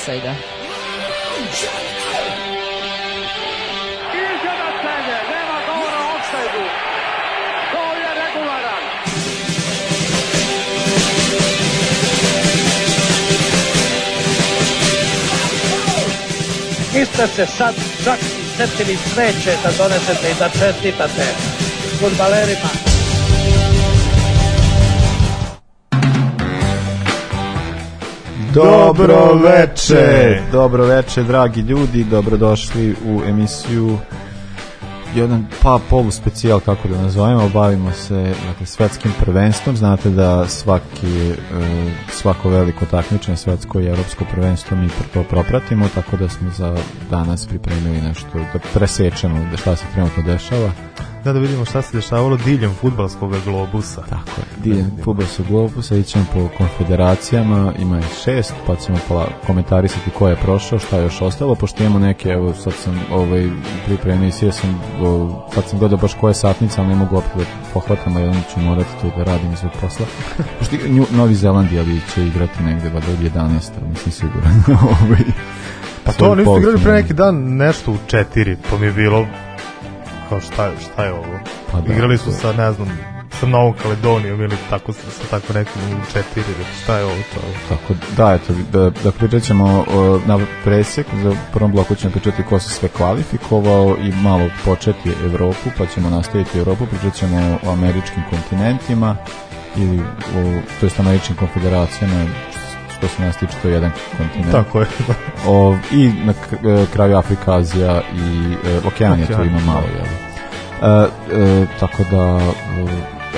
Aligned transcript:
ivici 0.00 0.10
offside-a. 0.10 0.34
Niste 16.94 17.26
se 17.26 17.46
sad 17.46 17.74
čak 18.04 18.18
i 18.18 18.56
setili 18.56 18.98
sreće 19.14 19.56
da 19.62 19.70
donesete 19.78 20.30
i 20.30 20.34
da 20.38 20.48
čestitate 20.48 21.24
futbalerima. 22.00 22.89
Dobro 28.54 29.34
veče, 29.34 30.40
dobro 30.52 30.84
veče 30.84 31.22
dragi 31.22 31.60
ljudi, 31.60 32.04
dobrodošli 32.04 32.96
u 33.06 33.22
emisiju 33.28 33.98
jedan 35.14 35.46
pa 35.62 35.78
polu 35.90 36.10
specijal 36.10 36.60
kako 36.60 36.88
da 36.88 37.02
nazovemo, 37.02 37.48
bavimo 37.48 37.92
se 37.92 38.34
dakle, 38.48 38.66
svetskim 38.66 39.12
prvenstvom, 39.20 39.76
znate 39.76 40.10
da 40.10 40.48
svaki, 40.48 41.30
e, 41.30 41.36
svako 42.10 42.48
veliko 42.48 42.86
takmičenje, 42.86 43.36
svetsko 43.36 43.80
i 43.80 43.86
evropsko 43.86 44.24
prvenstvo 44.32 44.76
mi 44.76 44.88
to 45.14 45.22
propratimo, 45.22 45.88
tako 45.94 46.16
da 46.16 46.28
smo 46.28 46.50
za 46.50 46.76
danas 47.10 47.46
pripremili 47.46 48.00
nešto 48.00 48.28
da 48.34 48.58
presečemo 48.74 49.56
šta 49.56 49.76
se 49.76 49.84
trenutno 49.94 50.22
dešava 50.22 50.70
da, 51.24 51.32
da 51.32 51.38
vidimo 51.38 51.64
šta 51.64 51.82
se 51.82 51.96
dešavalo 51.96 52.36
diljem 52.36 52.74
futbalskog 52.80 53.34
globusa. 53.44 54.02
Tako 54.02 54.30
je, 54.40 54.62
diljem 54.62 54.90
futbalskog 55.04 55.46
globusa, 55.46 55.96
ićemo 55.96 56.24
po 56.34 56.48
konfederacijama, 56.58 57.72
ima 57.78 57.98
ih 57.98 58.04
šest, 58.24 58.54
pa 58.66 58.76
ćemo 58.76 58.98
pola 59.08 59.28
komentarisati 59.46 60.10
ko 60.10 60.28
je 60.28 60.36
prošao, 60.36 60.78
šta 60.78 60.96
je 60.96 61.02
još 61.02 61.22
ostalo, 61.22 61.54
pošto 61.54 61.82
imamo 61.82 61.98
neke, 61.98 62.28
evo 62.28 62.54
sad 62.54 62.72
sam 62.72 63.00
ovaj, 63.12 63.50
pripremio 63.86 64.28
i 64.28 64.32
sam, 64.32 64.80
o, 65.02 65.42
sad 65.54 65.64
sam 65.68 65.78
gledao 65.78 65.98
baš 65.98 66.14
koja 66.14 66.30
je 66.30 66.34
satnica, 66.34 66.80
ali 66.80 66.88
ne 66.88 66.96
mogu 66.96 67.16
opet 67.16 67.30
da 67.36 67.44
pohvatam, 67.74 68.16
a 68.16 68.20
jedan 68.20 68.42
ću 68.54 68.60
morati 68.60 68.90
to 69.02 69.10
da 69.16 69.24
radim 69.24 69.52
iz 69.52 69.60
posla. 69.80 70.06
pošto 70.58 70.76
Nju, 70.88 71.06
Novi 71.10 71.34
Zeland, 71.34 71.68
ali 71.78 72.00
će 72.14 72.26
igrati 72.26 72.62
negde, 72.62 72.88
vada 72.88 73.06
od 73.12 73.18
11, 73.18 73.60
mislim 73.90 74.12
siguran. 74.12 74.62
ovaj, 75.02 75.24
pa 76.04 76.12
to 76.12 76.30
oni 76.30 76.44
su 76.44 76.58
igrali 76.58 76.78
pre 76.82 76.92
neki 76.92 77.14
dan 77.14 77.56
nešto 77.56 77.92
u 77.92 77.96
četiri, 78.06 78.56
pa 78.70 78.78
mi 78.78 78.86
je 78.86 78.92
bilo 78.92 79.26
kao 80.30 80.40
šta, 80.40 80.70
šta 80.80 81.04
je 81.04 81.12
ovo? 81.12 81.38
Pa 81.72 81.80
da, 81.80 81.92
Igrali 81.92 82.18
su 82.18 82.32
sa, 82.32 82.52
ne 82.52 82.72
znam, 82.72 82.98
sa 83.40 83.46
Novom 83.46 83.74
Kaledonijom 83.82 84.40
ili 84.40 84.56
tako 84.70 84.92
sa, 84.92 85.10
sa 85.10 85.22
tako 85.30 85.52
nekim 85.52 85.82
četiri, 86.12 86.42
šta 86.82 86.98
je 86.98 87.04
ovo 87.04 87.22
to? 87.34 87.40
Tako, 87.68 87.94
da, 88.16 88.34
eto, 88.34 88.52
da, 88.72 88.90
da 89.04 89.12
pričat 89.12 89.42
ćemo 89.42 89.84
o, 89.94 90.20
na 90.26 90.38
presjek, 90.64 91.06
za 91.22 91.32
prvom 91.52 91.72
bloku 91.72 91.94
ćemo 91.94 92.12
pričati 92.12 92.42
ko 92.42 92.58
se 92.58 92.68
sve 92.68 92.88
kvalifikovao 92.88 93.96
i 94.02 94.12
malo 94.22 94.48
početi 94.64 95.12
Evropu, 95.24 95.70
pa 95.78 95.86
ćemo 95.86 96.10
nastaviti 96.10 96.58
Evropu, 96.58 96.86
pričat 96.86 97.14
ćemo 97.14 97.58
o 97.66 97.72
američkim 97.72 98.22
kontinentima 98.30 99.16
ili 99.76 100.00
o, 100.00 100.60
to 100.80 100.86
jest 100.86 101.00
američkim 101.00 101.36
konfederacijama, 101.36 102.24
što 102.98 103.08
se 103.08 103.22
nas 103.22 103.36
tiče 103.36 103.52
to 103.62 103.68
je 103.68 103.74
jedan 103.74 103.90
kontinent. 104.16 104.52
Tako 104.52 104.80
je. 104.80 104.86
o, 105.46 105.76
I 105.92 106.12
na 106.24 106.32
e, 106.32 106.86
kraju 106.92 107.16
Afrika, 107.16 107.56
Azija 107.56 108.02
i 108.14 108.54
e, 108.68 108.80
Okeanija, 108.86 109.26
to 109.26 109.44
ima 109.44 109.60
malo, 109.60 109.86
jel? 109.96 110.06
E, 110.82 110.86
e, 110.86 111.66
tako 111.80 112.04
da, 112.10 112.40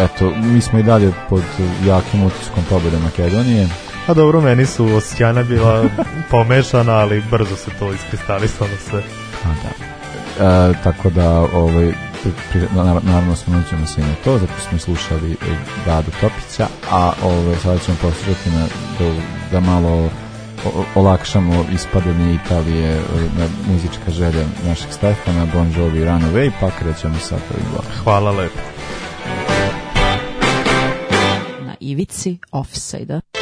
eto, 0.05 0.33
mi 0.37 0.61
smo 0.61 0.79
i 0.79 0.83
dalje 0.83 1.13
pod 1.29 1.43
jakim 1.87 2.25
utiskom 2.25 2.65
pobjede 2.71 2.99
Makedonije. 2.99 3.69
A 4.07 4.15
dobro, 4.15 4.41
meni 4.41 4.67
su 4.67 4.87
Osijana 4.87 5.43
bila 5.43 5.85
pomešana, 6.31 6.93
ali 6.93 7.23
brzo 7.31 7.57
se 7.57 7.71
to 7.79 7.93
iskristalisalo 7.93 8.71
sve. 8.91 9.03
A 9.45 9.49
da. 9.63 9.93
E, 10.45 10.75
tako 10.85 11.11
da, 11.11 11.31
ovaj, 11.41 11.93
naravno 13.05 13.37
spomenut 13.37 13.69
se 13.69 14.01
i 14.01 14.05
na 14.05 14.15
to, 14.25 14.39
zato 14.39 14.53
smo 14.69 14.79
slušali 14.79 15.37
Dadu 15.87 16.11
Topića, 16.21 16.67
a 16.91 17.13
ovaj, 17.25 17.57
sada 17.57 17.79
ćemo 17.79 17.97
poslušati 18.03 18.51
na, 18.51 18.67
da, 18.99 19.15
da 19.53 19.61
malo 19.61 20.11
olakšamo 20.95 21.65
ispadanje 21.73 22.35
Italije 22.35 23.01
na 23.39 23.47
muzička 23.73 24.11
želja 24.11 24.45
našeg 24.67 24.93
Stefana, 24.93 25.47
Bon 25.55 25.73
Jovi 25.77 26.01
Runaway, 26.01 26.51
pa 26.61 26.71
krećemo 26.71 27.19
sa 27.19 27.37
prvim 27.49 27.67
blokom. 27.71 27.93
Hvala 28.05 28.31
lepo. 28.31 28.59
Na 31.61 31.75
ivici 31.81 32.39
offside-a. 32.53 33.42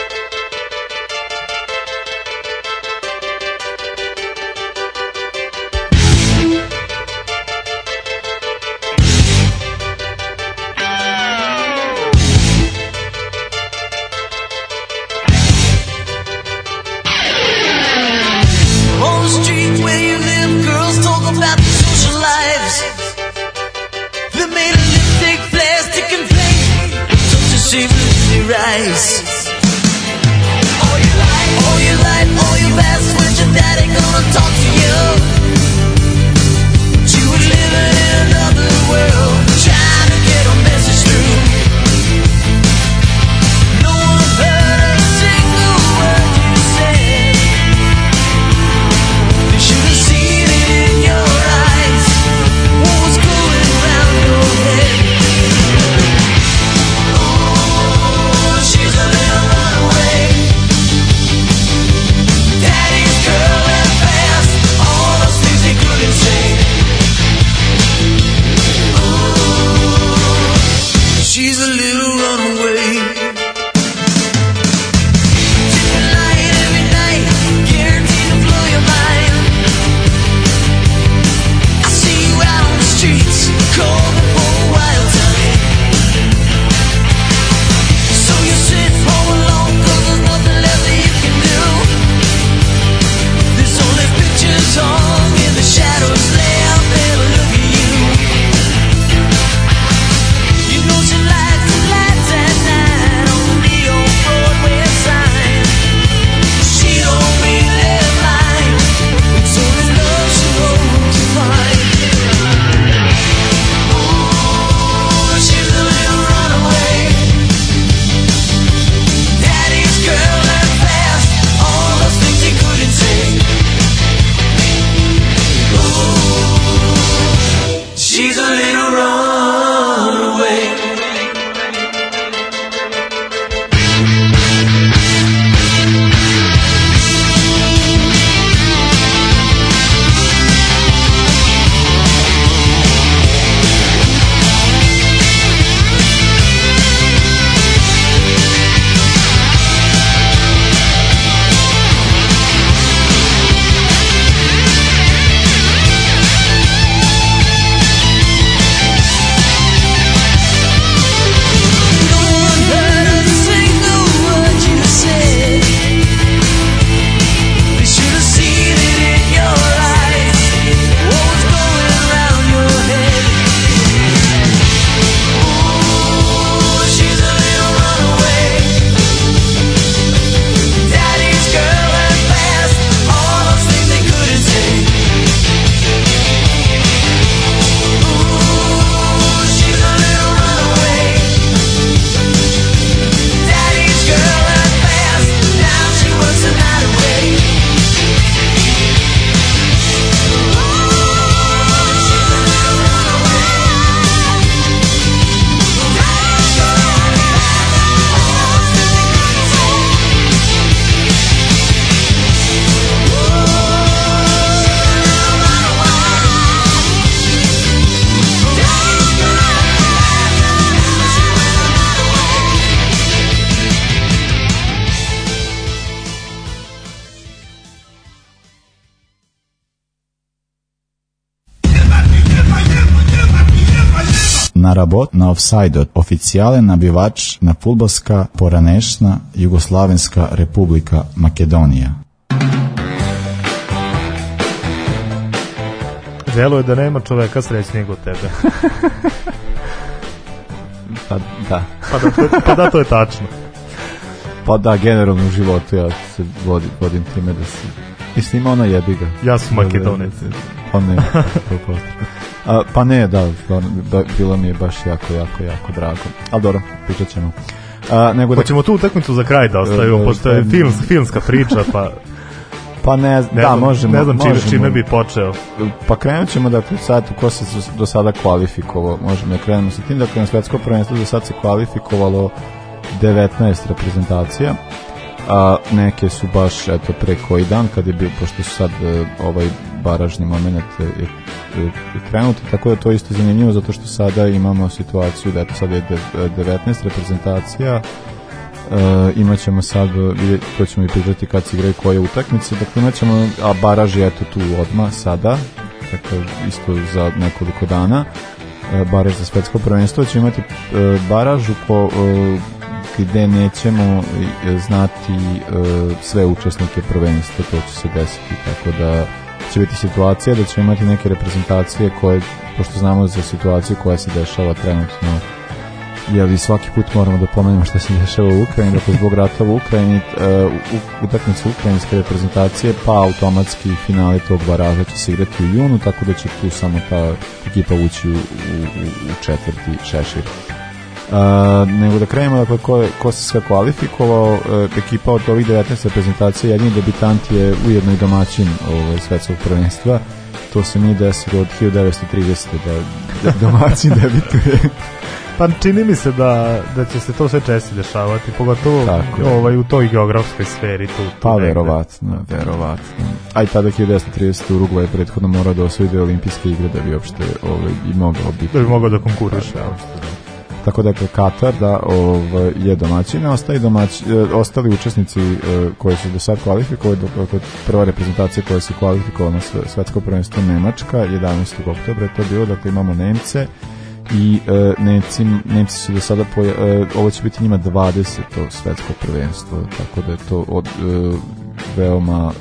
Na 234.91 234.97
rabot 234.97 235.13
na 235.13 235.31
offside 235.31 235.87
oficijale 235.95 236.63
nabivač 236.63 237.39
na 237.41 237.55
futbolska 237.55 238.27
poranešna 238.37 239.19
Jugoslavenska 239.35 240.29
republika 240.33 241.05
Makedonija. 241.17 241.91
Delo 246.35 246.57
je 246.57 246.63
da 246.63 246.75
nema 246.75 247.01
čoveka 247.01 247.43
srećnijeg 247.43 247.91
od 247.91 247.99
tebe. 248.05 248.19
pa 251.09 251.19
da. 251.49 251.65
pa, 251.91 251.99
da 251.99 252.11
to, 252.11 252.23
pa 252.47 252.55
da, 252.55 252.71
to 252.71 252.79
je 252.79 252.85
tačno. 252.85 253.27
Pa 254.47 254.59
da, 254.59 254.77
generalno 254.77 255.27
u 255.27 255.31
životu 255.31 255.77
ja 255.77 255.91
se 256.17 256.25
vodim, 256.47 256.71
vodim 256.81 257.05
time 257.15 257.33
da 257.33 257.45
si... 257.45 257.90
Mislim, 258.17 258.43
ima 258.43 258.53
ona 258.53 258.65
jebi 258.65 258.95
ga. 258.95 259.31
Ja 259.31 259.39
sam 259.39 259.57
Makedonec. 259.57 260.13
Pa 260.73 260.81
ne, 260.81 260.97
to 261.67 261.75
A, 262.47 262.63
pa 262.75 262.85
ne, 262.85 263.07
da, 263.07 263.29
da, 263.91 264.03
bilo 264.19 264.37
mi 264.37 264.49
je 264.49 264.55
baš 264.55 264.77
jako, 264.87 265.15
jako, 265.15 265.43
jako 265.43 265.73
drago. 265.73 266.01
Ali 266.31 266.43
dobro, 266.43 266.61
pričat 266.87 267.09
ćemo. 267.09 267.33
A, 267.91 268.13
nego 268.13 268.35
da... 268.35 268.41
Hoćemo 268.41 268.63
tu 268.63 268.75
utakmicu 268.75 269.15
za 269.15 269.25
kraj 269.25 269.49
da 269.49 269.61
ostavimo, 269.61 270.05
pošto 270.05 270.31
je 270.31 270.45
film, 270.45 270.73
filmska 270.89 271.21
priča, 271.21 271.65
pa... 271.73 271.91
Pa 272.85 272.97
ne, 272.97 273.09
ne 273.09 273.21
da, 273.21 273.41
znam, 273.41 273.61
možemo. 273.61 273.93
Ne 273.93 274.05
znam 274.05 274.19
čime, 274.19 274.35
možemo, 274.35 274.51
čime 274.51 274.71
bi 274.71 274.85
počeo. 274.85 275.33
Pa 275.87 275.97
krenut 275.97 276.29
ćemo, 276.29 276.51
dakle, 276.51 276.79
sad, 276.79 277.05
ko 277.21 277.31
se 277.31 277.45
do 277.79 277.87
sada 277.87 278.13
kvalifikovao, 278.13 278.99
možemo 279.03 279.37
da 279.37 279.43
krenemo 279.43 279.71
sa 279.71 279.83
tim, 279.89 279.99
dakle, 279.99 280.21
na 280.21 280.27
svetsko 280.27 280.59
prvenstvo 280.59 280.97
do 280.97 281.05
sad 281.05 281.27
se 281.27 281.33
kvalifikovalo 281.41 282.31
19 283.03 283.29
reprezentacija, 283.69 284.55
a 285.31 285.57
neke 285.73 286.09
su 286.09 286.27
baš 286.35 286.69
eto 286.69 286.93
pre 287.01 287.17
koji 287.29 287.45
dan 287.45 287.69
kad 287.75 287.87
je 287.87 287.93
bio 287.93 288.11
pošto 288.21 288.43
sad 288.43 288.71
e, 288.71 289.05
ovaj 289.23 289.49
baražni 289.85 290.27
moment 290.27 290.65
je, 290.79 290.87
je, 291.63 291.71
krenut 292.11 292.37
tako 292.51 292.69
da 292.69 292.77
to 292.77 292.91
je 292.91 292.97
isto 292.97 293.15
zanimljivo 293.15 293.53
zato 293.53 293.73
što 293.73 293.87
sada 293.87 294.27
imamo 294.27 294.69
situaciju 294.69 295.33
da 295.33 295.41
eto 295.41 295.55
sad 295.55 295.71
je 295.73 295.83
19 296.15 296.85
reprezentacija 296.85 297.83
Uh, 298.71 298.77
imat 299.17 299.39
ćemo 299.41 299.63
sad, 299.63 299.89
to 300.59 300.67
ćemo 300.67 300.87
i 300.87 300.89
pričati 300.89 301.27
kad 301.27 301.45
se 301.45 301.57
igraju 301.57 301.75
koje 301.83 301.99
utakmice, 301.99 302.55
dakle 302.55 302.83
imat 302.83 302.95
ćemo, 302.95 303.29
a 303.43 303.55
baraž 303.63 303.97
je 303.97 304.07
eto 304.07 304.25
tu 304.35 304.41
odma 304.61 304.91
sada, 304.91 305.39
dakle 305.93 306.19
isto 306.49 306.75
za 306.95 307.13
nekoliko 307.19 307.67
dana, 307.67 308.05
uh, 308.05 308.91
baraž 308.91 309.15
za 309.15 309.25
svetsko 309.25 309.59
prvenstvo, 309.59 310.05
ćemo 310.05 310.27
imati 310.27 310.41
uh, 310.41 311.01
baraž 311.09 311.49
u 311.49 311.55
ko, 311.67 311.91
gde 312.99 313.27
nećemo 313.27 314.03
znati 314.67 315.13
uh, 315.13 315.93
sve 316.03 316.27
učesnike 316.27 316.83
prvenstva, 316.89 317.45
to 317.51 317.57
će 317.57 317.75
se 317.75 317.89
desiti, 317.95 318.35
tako 318.45 318.79
da 318.79 319.07
će 319.53 319.61
biti 319.61 319.77
situacija 319.77 320.37
da 320.37 320.45
ćemo 320.45 320.65
imati 320.65 320.85
neke 320.85 321.09
reprezentacije 321.09 321.91
koje, 322.01 322.21
pošto 322.57 322.79
znamo 322.79 323.07
za 323.07 323.23
situaciju 323.23 323.77
koja 323.83 323.99
se 323.99 324.11
dešava 324.15 324.55
trenutno 324.55 325.21
jeli 326.15 326.39
svaki 326.39 326.71
put 326.75 326.95
moramo 326.95 327.19
da 327.19 327.27
pomenemo 327.27 327.65
šta 327.65 327.79
se 327.79 327.93
dešava 327.93 328.29
u 328.29 328.43
Ukrajini, 328.43 328.75
dakle 328.75 328.95
zbog 328.95 329.15
rata 329.15 329.45
u 329.45 329.57
Ukrajini, 329.57 329.97
uh, 329.97 330.53
utakmice 331.03 331.49
ukrajinske 331.49 331.97
reprezentacije, 331.97 332.75
pa 332.87 332.93
automatski 332.93 333.71
finale 333.87 334.19
tog 334.29 334.41
baraža 334.47 334.85
će 334.85 334.99
se 334.99 335.13
igrati 335.13 335.45
u 335.45 335.47
junu, 335.47 335.79
tako 335.79 336.05
da 336.05 336.15
će 336.15 336.29
tu 336.41 336.51
samo 336.51 336.81
ta 336.89 337.13
ekipa 337.47 337.75
ući 337.75 338.09
u, 338.09 338.13
u, 338.13 338.17
u 339.11 339.25
četvrti 339.25 339.85
šešir. 339.85 340.23
Uh, 341.11 341.17
nego 341.69 341.99
da 341.99 342.07
krenemo 342.07 342.37
dakle, 342.37 342.59
ko, 342.59 342.85
ko 343.03 343.13
se 343.13 343.23
sve 343.23 343.41
kvalifikovao 343.41 344.33
uh, 344.33 344.79
ekipa 344.79 345.13
od 345.13 345.29
ovih 345.29 345.47
19 345.47 345.85
reprezentacija 345.85 346.53
jedini 346.53 346.71
debitant 346.71 347.31
je 347.31 347.55
ujedno 347.67 347.93
i 347.93 347.97
domaćin 347.97 348.49
ovaj, 348.69 348.99
svetskog 348.99 349.37
prvenstva 349.45 349.99
to 350.53 350.63
se 350.63 350.79
mi 350.79 350.95
desilo 350.95 351.43
od 351.43 351.49
1930 351.61 352.47
da, 352.65 352.75
da 353.31 353.39
domaćin 353.41 353.93
debituje 354.03 354.59
Pa 355.41 355.49
čini 355.63 355.85
mi 355.85 355.95
se 355.95 356.13
da, 356.13 356.63
da 356.77 356.85
će 356.85 357.01
se 357.01 357.13
to 357.13 357.29
sve 357.29 357.41
česti 357.47 357.75
dešavati, 357.75 358.31
pogotovo 358.39 358.87
Tako 358.87 359.31
ovaj, 359.37 359.57
u 359.57 359.65
toj 359.65 359.89
geografskoj 359.89 360.45
sferi. 360.45 360.87
Tu, 360.87 360.93
tu 360.93 361.03
pa 361.21 361.37
verovatno, 361.37 362.25
verovatno. 362.29 363.05
A 363.35 363.43
i 363.43 363.47
tada 363.47 363.71
1930 363.71 364.43
Uruguay 364.51 364.87
prethodno 364.93 365.29
mora 365.29 365.53
da 365.53 365.65
osvoji 365.65 365.99
olimpijske 365.99 366.51
igre 366.51 366.69
da 366.69 366.81
bi 366.81 366.95
uopšte 366.95 367.25
ovaj, 367.43 367.73
i 367.93 367.95
mogao 367.95 368.33
biti. 368.41 368.53
Da 368.53 368.59
bi 368.59 368.69
mogao 368.69 368.89
da 368.91 368.99
konkuriše. 368.99 369.55
Da, 369.55 369.61
da. 369.61 370.20
Tako 370.65 370.83
da 370.83 370.93
Katar 371.13 371.55
da 371.61 371.81
ovaj, 371.83 372.53
je 372.57 372.77
domaćin, 372.77 373.27
ostali, 373.27 373.59
domać, 373.59 374.03
e, 374.03 374.35
ostali 374.35 374.75
učesnici 374.75 375.21
e, 375.21 375.37
koji 375.79 375.97
su 375.97 376.09
do 376.09 376.19
sad 376.19 376.43
kvalifikovali, 376.43 376.99
dakle 377.17 377.41
prva 377.67 377.85
reprezentacija 377.85 378.43
koja 378.49 378.61
se 378.61 378.75
kvalifikovala 378.79 379.35
na 379.35 379.41
svetsko 379.67 380.01
prvenstvo 380.01 380.43
Nemačka, 380.43 380.99
11. 380.99 381.55
oktobra 381.67 382.05
je 382.05 382.15
to 382.17 382.23
bilo, 382.31 382.47
dakle 382.47 382.71
imamo 382.71 382.95
Nemce, 382.95 383.47
i 384.15 384.39
e, 384.47 384.83
Nemci, 384.83 385.25
Nemci 385.45 385.77
su 385.77 385.93
do 385.93 386.01
sada 386.01 386.25
poja, 386.35 386.51
e, 386.51 386.87
ovo 386.95 387.11
će 387.11 387.23
biti 387.23 387.43
njima 387.43 387.59
20. 387.59 388.21
to 388.35 388.51
svetsko 388.51 388.93
prvenstvo 389.01 389.59
tako 389.79 390.07
da 390.07 390.13
je 390.13 390.19
to 390.29 390.45
od, 390.49 390.67
e, 390.67 390.71
veoma 391.77 392.33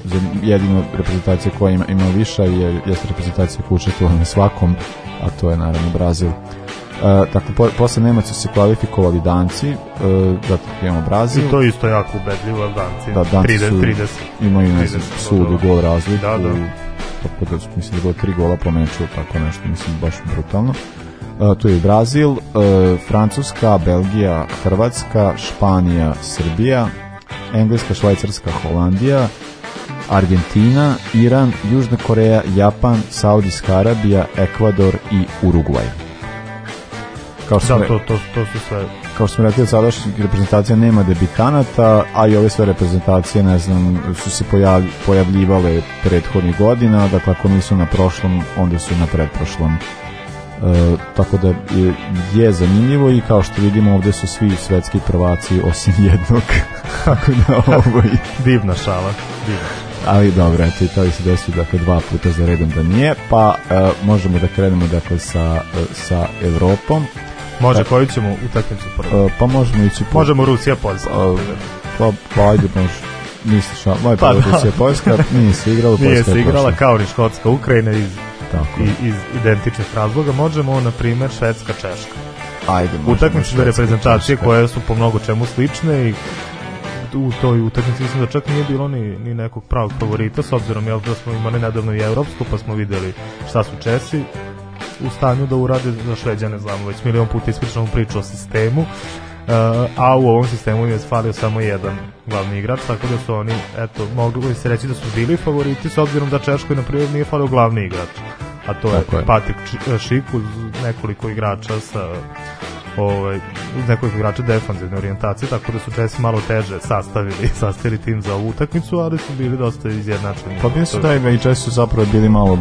jedino 0.43 0.83
reprezentacija 0.97 1.51
koja 1.59 1.71
ima, 1.71 1.85
ima 1.85 2.09
viša 2.15 2.43
je, 2.43 2.81
jeste 2.85 3.07
reprezentacija 3.07 3.61
koja 3.67 3.75
učestvovala 3.75 4.19
na 4.19 4.25
svakom 4.25 4.75
a 5.21 5.29
to 5.41 5.51
je 5.51 5.57
naravno 5.57 5.89
Brazil 5.93 6.29
dakle, 7.33 7.55
po, 7.57 7.69
posle 7.77 8.03
Nemaca 8.03 8.33
su 8.33 8.41
se 8.41 8.49
kvalifikovali 8.53 9.21
Danci, 9.21 9.69
uh, 9.69 9.75
zato 10.49 10.63
imamo 10.81 11.01
Brazil. 11.01 11.45
I 11.45 11.51
to 11.51 11.61
isto 11.61 11.87
jako 11.87 12.11
ubedljivo, 12.17 12.67
Danci. 12.67 13.11
Da, 13.13 13.23
Danci 13.31 13.53
30, 13.53 13.69
su, 13.69 13.75
30, 13.75 14.07
imaju 14.41 14.73
ne 14.73 14.87
znam, 14.87 15.01
sud 15.17 15.51
u 15.51 15.67
gol 15.67 15.81
razliku. 15.81 16.21
Da, 16.21 16.37
da. 16.37 16.53
Tako 17.23 17.45
da, 17.51 17.55
mislim 17.75 17.91
da 17.91 17.97
je 17.97 18.01
bilo 18.01 18.13
tri 18.13 18.33
gola 18.33 18.55
po 18.55 18.71
meču, 18.71 19.03
tako 19.15 19.39
nešto, 19.39 19.61
mislim, 19.67 19.95
baš 20.01 20.13
brutalno. 20.33 20.73
Uh, 21.39 21.57
tu 21.57 21.69
je 21.69 21.79
Brazil, 21.79 22.29
uh, 22.29 22.37
Francuska, 23.07 23.79
Belgija, 23.85 24.45
Hrvatska, 24.63 25.33
Španija, 25.37 26.13
Srbija, 26.21 26.87
Engleska, 27.53 27.93
Švajcarska, 27.93 28.51
Holandija, 28.51 29.27
Argentina, 30.09 30.95
Iran, 31.13 31.51
Južna 31.71 31.97
Koreja, 32.07 32.41
Japan, 32.55 33.01
Saudijska 33.09 33.77
Arabija, 33.77 34.25
Ekvador 34.37 34.95
i 35.11 35.47
Urugvaj. 35.47 36.08
Kao 37.49 37.59
što 37.59 37.79
da, 37.79 37.87
to, 37.87 37.99
to, 37.99 38.19
to 38.33 38.45
su 38.45 38.59
sve. 38.67 38.85
Kao 39.17 39.27
što 39.27 39.35
smo 39.35 39.43
rekli, 39.43 39.67
sadašnjih 39.67 40.21
reprezentacija 40.21 40.75
nema 40.75 41.03
debitanata, 41.03 42.03
a 42.15 42.27
i 42.27 42.35
ove 42.35 42.49
sve 42.49 42.65
reprezentacije, 42.65 43.43
ne 43.43 43.59
znam, 43.59 43.99
su 44.23 44.29
se 44.29 44.43
pojav, 44.51 44.83
pojavljivale 45.05 45.81
prethodnih 46.03 46.57
godina, 46.57 47.07
dakle 47.07 47.33
ako 47.39 47.49
nisu 47.49 47.75
na 47.75 47.85
prošlom, 47.85 48.43
onda 48.57 48.79
su 48.79 48.95
na 48.99 49.07
predprošlom 49.07 49.77
E, 50.63 50.97
tako 51.15 51.37
da 51.37 51.47
je, 51.47 51.93
je 52.33 52.51
zanimljivo 52.51 53.09
i 53.09 53.21
kao 53.27 53.43
što 53.43 53.61
vidimo 53.61 53.93
ovde 53.93 54.11
su 54.11 54.27
svi 54.27 54.51
svetski 54.67 54.99
prvaci 55.07 55.61
osim 55.63 55.93
jednog. 56.11 56.43
Tako 57.05 57.31
da 57.31 57.75
ovo 57.75 57.99
i... 57.99 58.17
divna 58.49 58.75
šala 58.75 59.13
divna. 59.45 59.61
ali 60.07 60.31
dobro, 60.31 60.63
eto 60.65 60.83
i 60.83 60.87
to 60.87 61.11
se 61.11 61.23
desilo 61.23 61.57
dakle 61.57 61.79
dva 61.79 62.01
puta 62.11 62.31
za 62.31 62.45
redom 62.45 62.69
da 62.69 62.83
nije 62.83 63.15
pa 63.29 63.55
e, 63.69 63.89
možemo 64.03 64.39
da 64.39 64.47
krenemo 64.47 64.87
dakle 64.87 65.19
sa, 65.19 65.55
e, 65.55 65.93
sa 65.93 66.27
Evropom 66.43 67.05
Može, 67.59 67.83
koju 67.83 68.05
ćemo 68.05 68.35
utakmicu 68.45 68.85
prvo? 68.97 69.25
E, 69.25 69.29
pa 69.39 69.45
možemo 69.45 69.83
ići 69.83 70.03
po... 70.11 70.19
Možemo 70.19 70.45
Rusija, 70.45 70.75
Poljska. 70.75 71.09
E, 71.09 71.57
pa, 71.97 72.11
pa 72.35 72.49
ajde, 72.49 72.67
može. 72.75 72.93
Misliš, 73.43 73.85
moj 74.03 74.17
pa, 74.17 74.33
da. 74.33 74.51
Rusija, 74.51 74.71
Poljska, 74.77 75.17
nije 75.33 75.53
se 75.53 75.73
igrala, 75.73 75.97
Nije 75.99 76.23
se 76.23 76.39
igrala 76.39 76.71
kao 76.71 76.97
ni 76.97 77.05
Škotska, 77.05 77.49
Ukrajina 77.49 77.91
iz 77.91 78.09
Tako. 78.51 78.81
I, 78.81 79.07
iz 79.07 79.15
identičnih 79.41 79.87
razloga. 79.95 80.31
Možemo, 80.31 80.81
na 80.81 80.91
primer, 80.91 81.29
Švedska, 81.39 81.73
Češka. 81.73 82.15
Ajde, 82.67 82.91
Utakmične 83.07 83.63
reprezentacije 83.63 84.35
Češka. 84.35 84.45
koje 84.45 84.67
su 84.67 84.79
po 84.87 84.95
mnogo 84.95 85.19
čemu 85.19 85.45
slične 85.45 86.09
i 86.09 86.13
u 87.13 87.31
toj 87.41 87.61
utakmici 87.61 88.03
mislim 88.03 88.25
da 88.25 88.31
čak 88.31 88.47
nije 88.47 88.63
bilo 88.63 88.87
ni, 88.87 89.01
ni 89.01 89.33
nekog 89.33 89.63
pravog 89.63 89.91
favorita 89.99 90.43
s 90.43 90.53
obzirom 90.53 90.87
jel, 90.87 90.99
da 90.99 91.15
smo 91.15 91.33
imali 91.33 91.59
nedavno 91.59 91.93
i 91.93 91.99
evropsku 91.99 92.45
pa 92.51 92.57
smo 92.57 92.75
videli 92.75 93.13
šta 93.49 93.63
su 93.63 93.71
Česi 93.83 94.23
u 95.07 95.09
stanju 95.09 95.47
da 95.47 95.55
urade 95.55 95.91
za 95.91 96.15
Šveđane 96.15 96.59
znamo 96.59 96.87
već 96.87 97.03
milion 97.03 97.27
puta 97.27 97.51
ispričamo 97.51 97.87
priču 97.93 98.19
o 98.19 98.23
sistemu 98.23 98.85
Uh, 99.49 99.55
a 99.97 100.17
u 100.17 100.27
ovom 100.27 100.47
sistemu 100.47 100.85
im 100.85 100.91
je 100.91 100.97
falio 100.97 101.33
samo 101.33 101.61
jedan 101.61 101.97
glavni 102.27 102.59
igrač, 102.59 102.79
tako 102.87 103.07
da 103.07 103.17
su 103.17 103.33
oni, 103.33 103.53
eto, 103.77 104.07
mogli 104.15 104.55
se 104.55 104.69
reći 104.69 104.87
da 104.87 104.93
su 104.93 105.05
bili 105.15 105.37
favoriti, 105.37 105.89
s 105.89 105.97
obzirom 105.97 106.29
da 106.29 106.39
Češkoj, 106.39 106.75
na 106.75 106.81
primjer, 106.81 107.09
nije 107.11 107.25
falio 107.25 107.47
glavni 107.47 107.85
igrač, 107.85 108.09
a 108.67 108.73
to 108.73 108.87
je, 108.87 109.03
je. 109.13 109.25
Patrik 109.25 109.55
Šik 109.99 110.23
uz 110.33 110.43
nekoliko 110.83 111.29
igrača 111.29 111.79
sa 111.79 112.09
ovaj, 113.01 113.39
nekoliko 113.87 114.17
igrača 114.17 114.43
defanzivne 114.43 114.97
orijentacije, 114.97 115.49
tako 115.49 115.71
da 115.71 115.79
su 115.79 115.91
Česi 115.91 116.21
malo 116.21 116.41
teže 116.47 116.79
sastavili, 116.79 117.47
sastavili 117.59 118.01
tim 118.01 118.21
za 118.21 118.35
ovu 118.35 118.49
utakmicu, 118.49 118.97
ali 118.97 119.17
su 119.17 119.33
bili 119.37 119.57
dosta 119.57 119.89
izjednačeni. 119.89 120.55
Pa 120.61 120.69
mislim 120.79 121.01
da 121.01 121.29
i 121.29 121.37
Česi 121.37 121.61
su 121.61 121.71
zapravo 121.71 122.07
bili 122.11 122.29
malo 122.29 122.59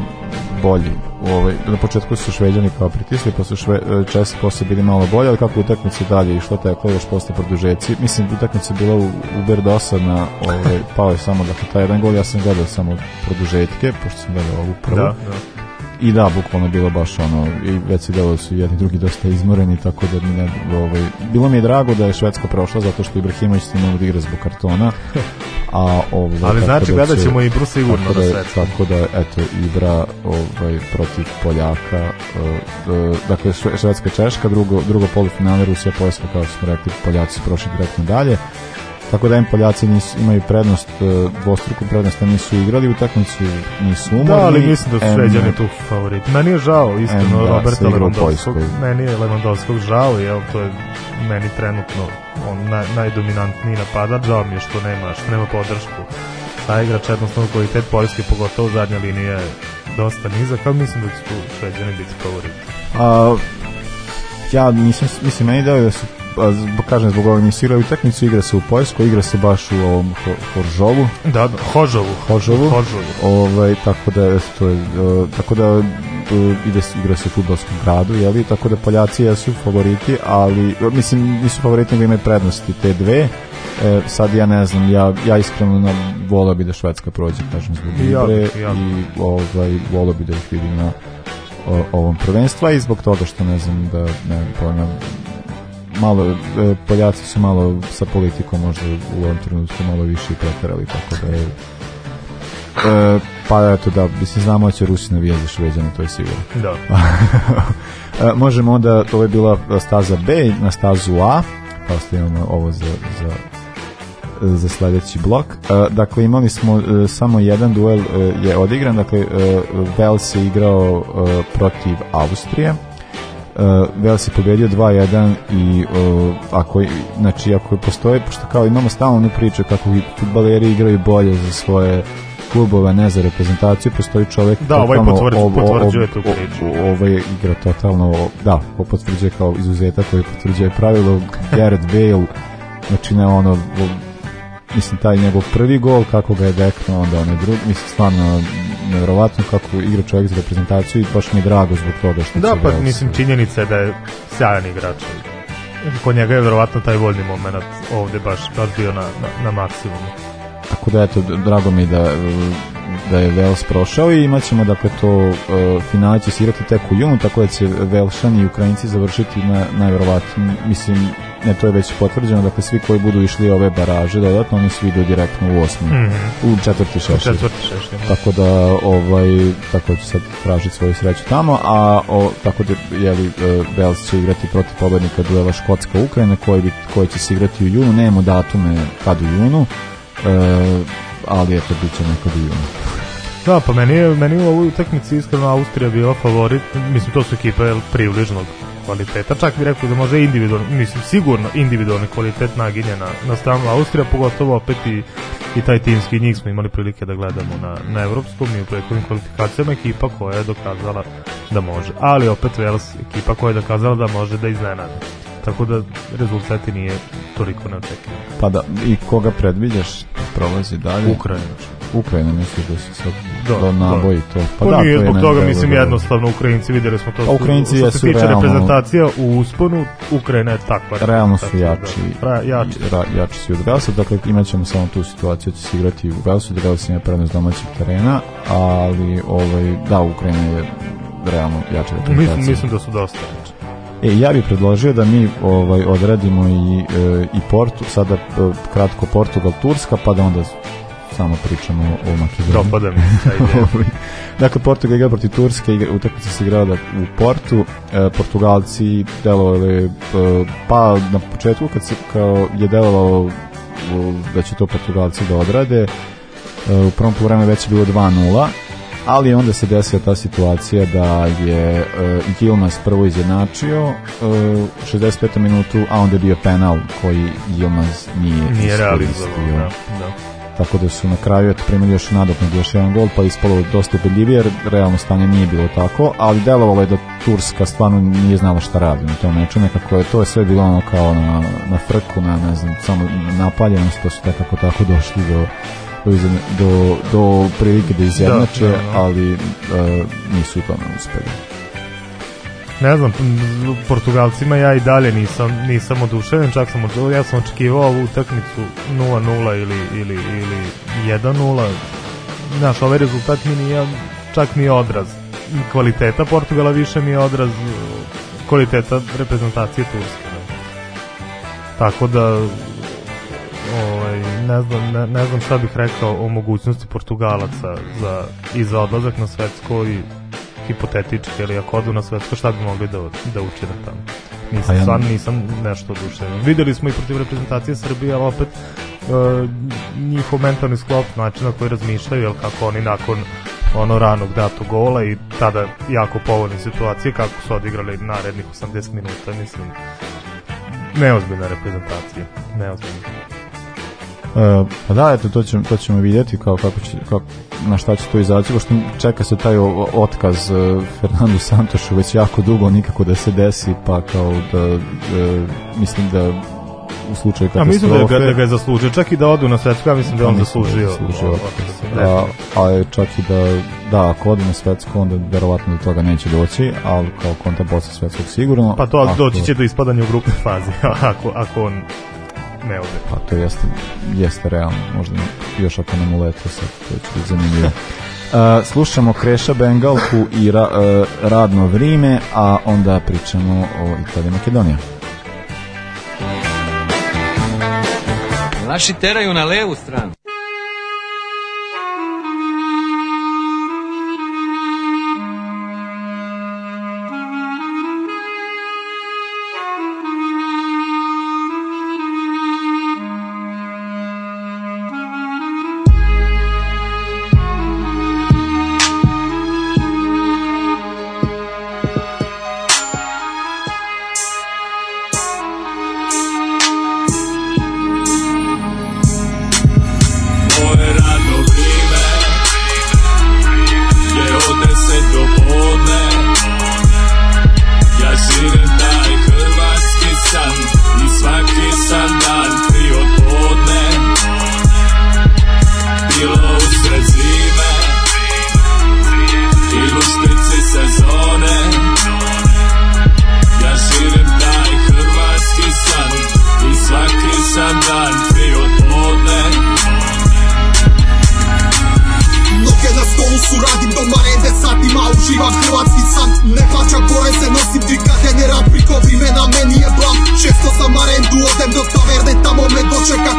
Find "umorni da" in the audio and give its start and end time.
44.12-44.46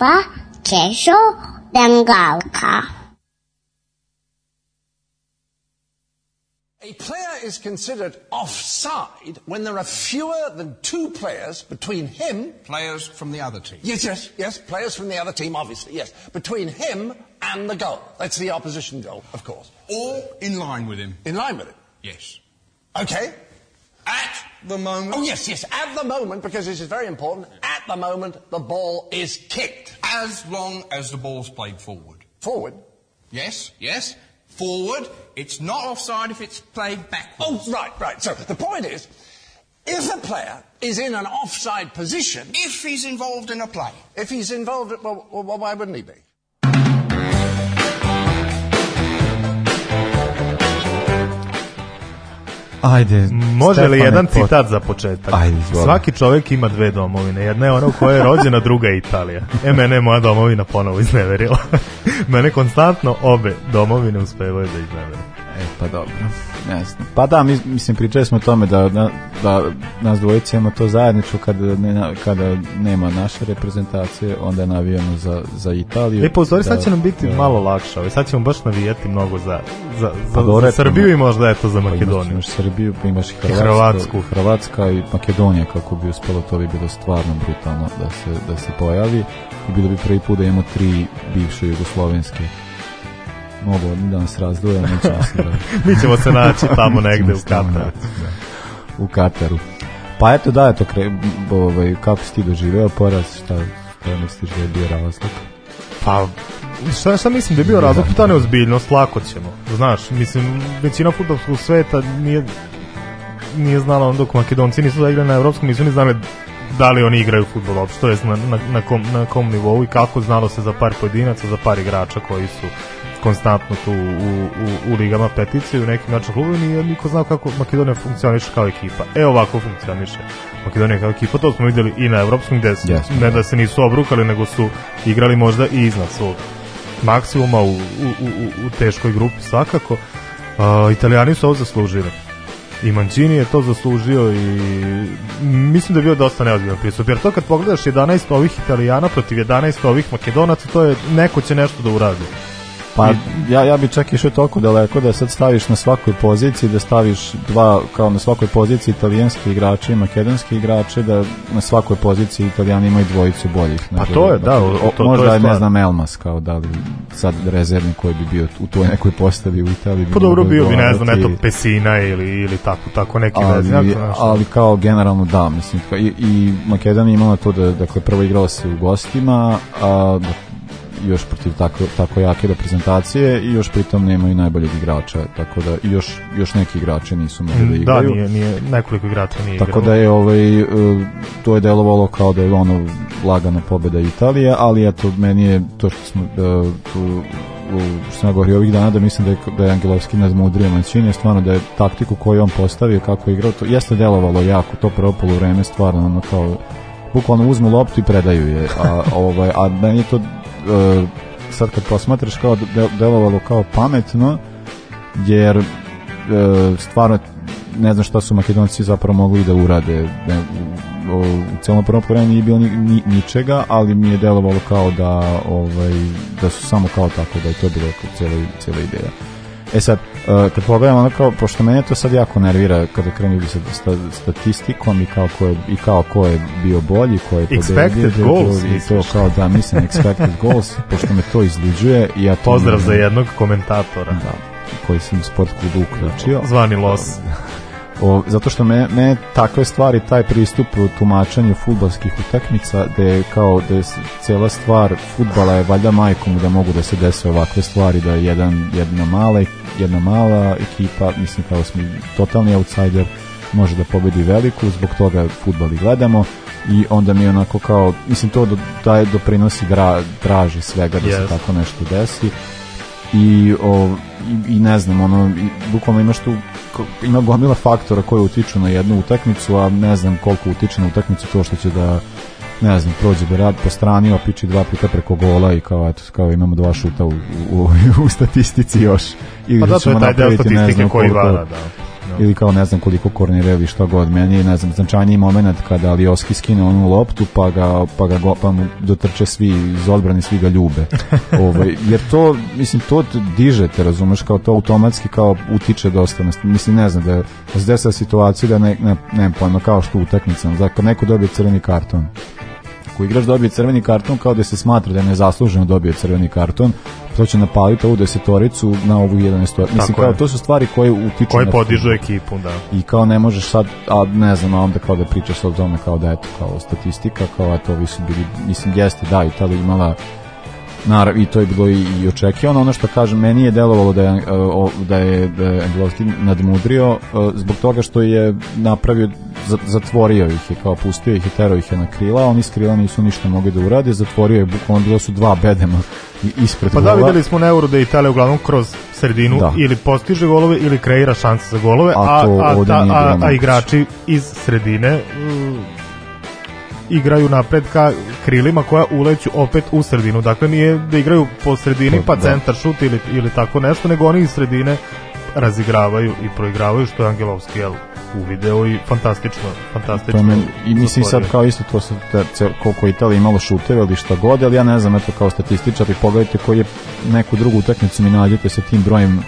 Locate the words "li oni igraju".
116.90-117.44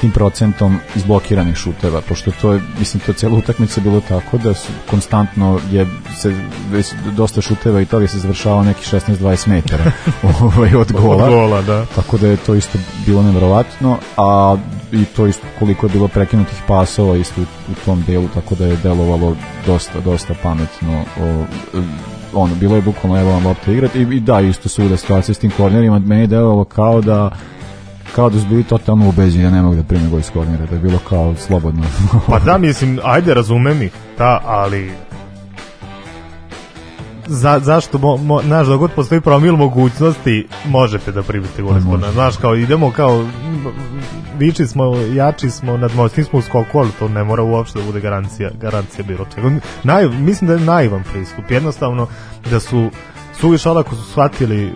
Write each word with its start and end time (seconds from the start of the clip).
tim 0.00 0.10
procentom 0.10 0.78
izblokiranih 0.96 1.56
šuteva, 1.56 2.00
pošto 2.00 2.30
to 2.40 2.52
je, 2.52 2.60
mislim, 2.78 3.02
to 3.06 3.12
cijela 3.12 3.36
utakmica 3.36 3.80
bilo 3.80 4.00
tako 4.00 4.38
da 4.38 4.54
su 4.54 4.72
konstantno 4.90 5.60
je 5.70 5.86
se 6.16 6.34
već 6.70 6.86
dosta 7.16 7.40
šuteva 7.40 7.80
i 7.80 7.86
to 7.86 8.08
se 8.08 8.18
završavao 8.18 8.62
neki 8.62 8.96
16-20 8.96 9.48
metara 9.48 9.92
ovaj, 10.42 10.74
od 10.74 10.92
gola. 10.92 11.24
Od 11.24 11.30
gola, 11.30 11.62
da. 11.62 11.86
Tako 11.94 12.18
da 12.18 12.28
je 12.28 12.36
to 12.36 12.54
isto 12.54 12.78
bilo 13.06 13.22
nevjerovatno, 13.22 13.98
a 14.16 14.56
i 14.92 15.04
to 15.04 15.26
isto 15.26 15.46
koliko 15.58 15.86
je 15.86 15.90
bilo 15.92 16.08
prekinutih 16.08 16.58
pasova 16.66 17.16
isto 17.16 17.40
u, 17.40 17.44
u 17.44 17.74
tom 17.84 18.04
delu, 18.06 18.28
tako 18.34 18.54
da 18.54 18.66
je 18.66 18.76
delovalo 18.76 19.36
dosta, 19.66 20.00
dosta 20.00 20.34
pametno 20.42 21.04
o, 21.20 21.44
ono, 22.34 22.54
bilo 22.54 22.76
je 22.76 22.82
bukvalno 22.82 23.20
evo 23.20 23.30
vam 23.30 23.46
lopta 23.46 23.72
igrati 23.72 23.98
i, 23.98 24.16
i 24.16 24.20
da, 24.20 24.40
isto 24.40 24.68
su 24.68 24.88
da 24.88 24.96
situacije 24.96 25.34
s 25.34 25.38
tim 25.38 25.50
kornerima, 25.50 25.98
meni 25.98 26.20
je 26.20 26.26
delovalo 26.26 26.64
kao 26.64 27.00
da 27.00 27.30
kao 28.14 28.30
da 28.30 28.40
su 28.40 28.46
bili 28.46 28.64
totalno 28.64 29.08
ubeđeni 29.08 29.44
da 29.44 29.50
ne 29.50 29.62
mogu 29.62 29.74
da 29.74 29.82
prime 29.82 30.08
gol 30.08 30.18
iz 30.18 30.30
kornera, 30.30 30.66
da 30.66 30.74
je 30.74 30.82
bilo 30.82 30.98
kao 31.08 31.34
slobodno. 31.34 31.84
pa 32.26 32.38
da, 32.38 32.58
mislim, 32.58 32.98
ajde, 33.04 33.34
razumem 33.34 33.82
ih, 33.82 33.92
da, 34.18 34.40
ali 34.44 34.90
za, 37.28 37.60
zašto, 37.62 37.98
mo, 37.98 38.16
mo, 38.16 38.42
znaš, 38.42 38.66
da 38.66 38.76
god 38.76 38.90
postoji 38.90 39.20
promil 39.20 39.56
mogućnosti, 39.56 40.46
možete 40.66 41.12
da 41.12 41.22
primite 41.22 41.62
gol 41.62 41.78
iz 41.78 41.84
kornera. 41.90 42.12
Znaš, 42.12 42.36
kao 42.36 42.56
idemo 42.56 42.90
kao, 42.90 43.26
viči 44.38 44.66
smo, 44.66 44.96
jači 45.14 45.50
smo, 45.50 45.76
nadmoćni 45.76 46.24
smo 46.24 46.38
u 46.38 46.42
skoku, 46.42 46.78
ali 46.78 46.90
to 46.98 47.08
ne 47.08 47.24
mora 47.24 47.42
uopšte 47.42 47.78
da 47.78 47.84
bude 47.84 48.00
garancija, 48.00 48.50
garancija 48.60 49.04
bilo 49.04 49.26
čega. 49.34 49.50
Naj, 49.82 50.08
mislim 50.08 50.48
da 50.48 50.54
je 50.54 50.60
naivan 50.60 51.02
pristup, 51.12 51.50
jednostavno 51.50 52.06
da 52.50 52.60
su 52.60 52.90
suviš 53.40 53.66
olako 53.66 53.94
su 53.94 54.02
shvatili 54.02 54.72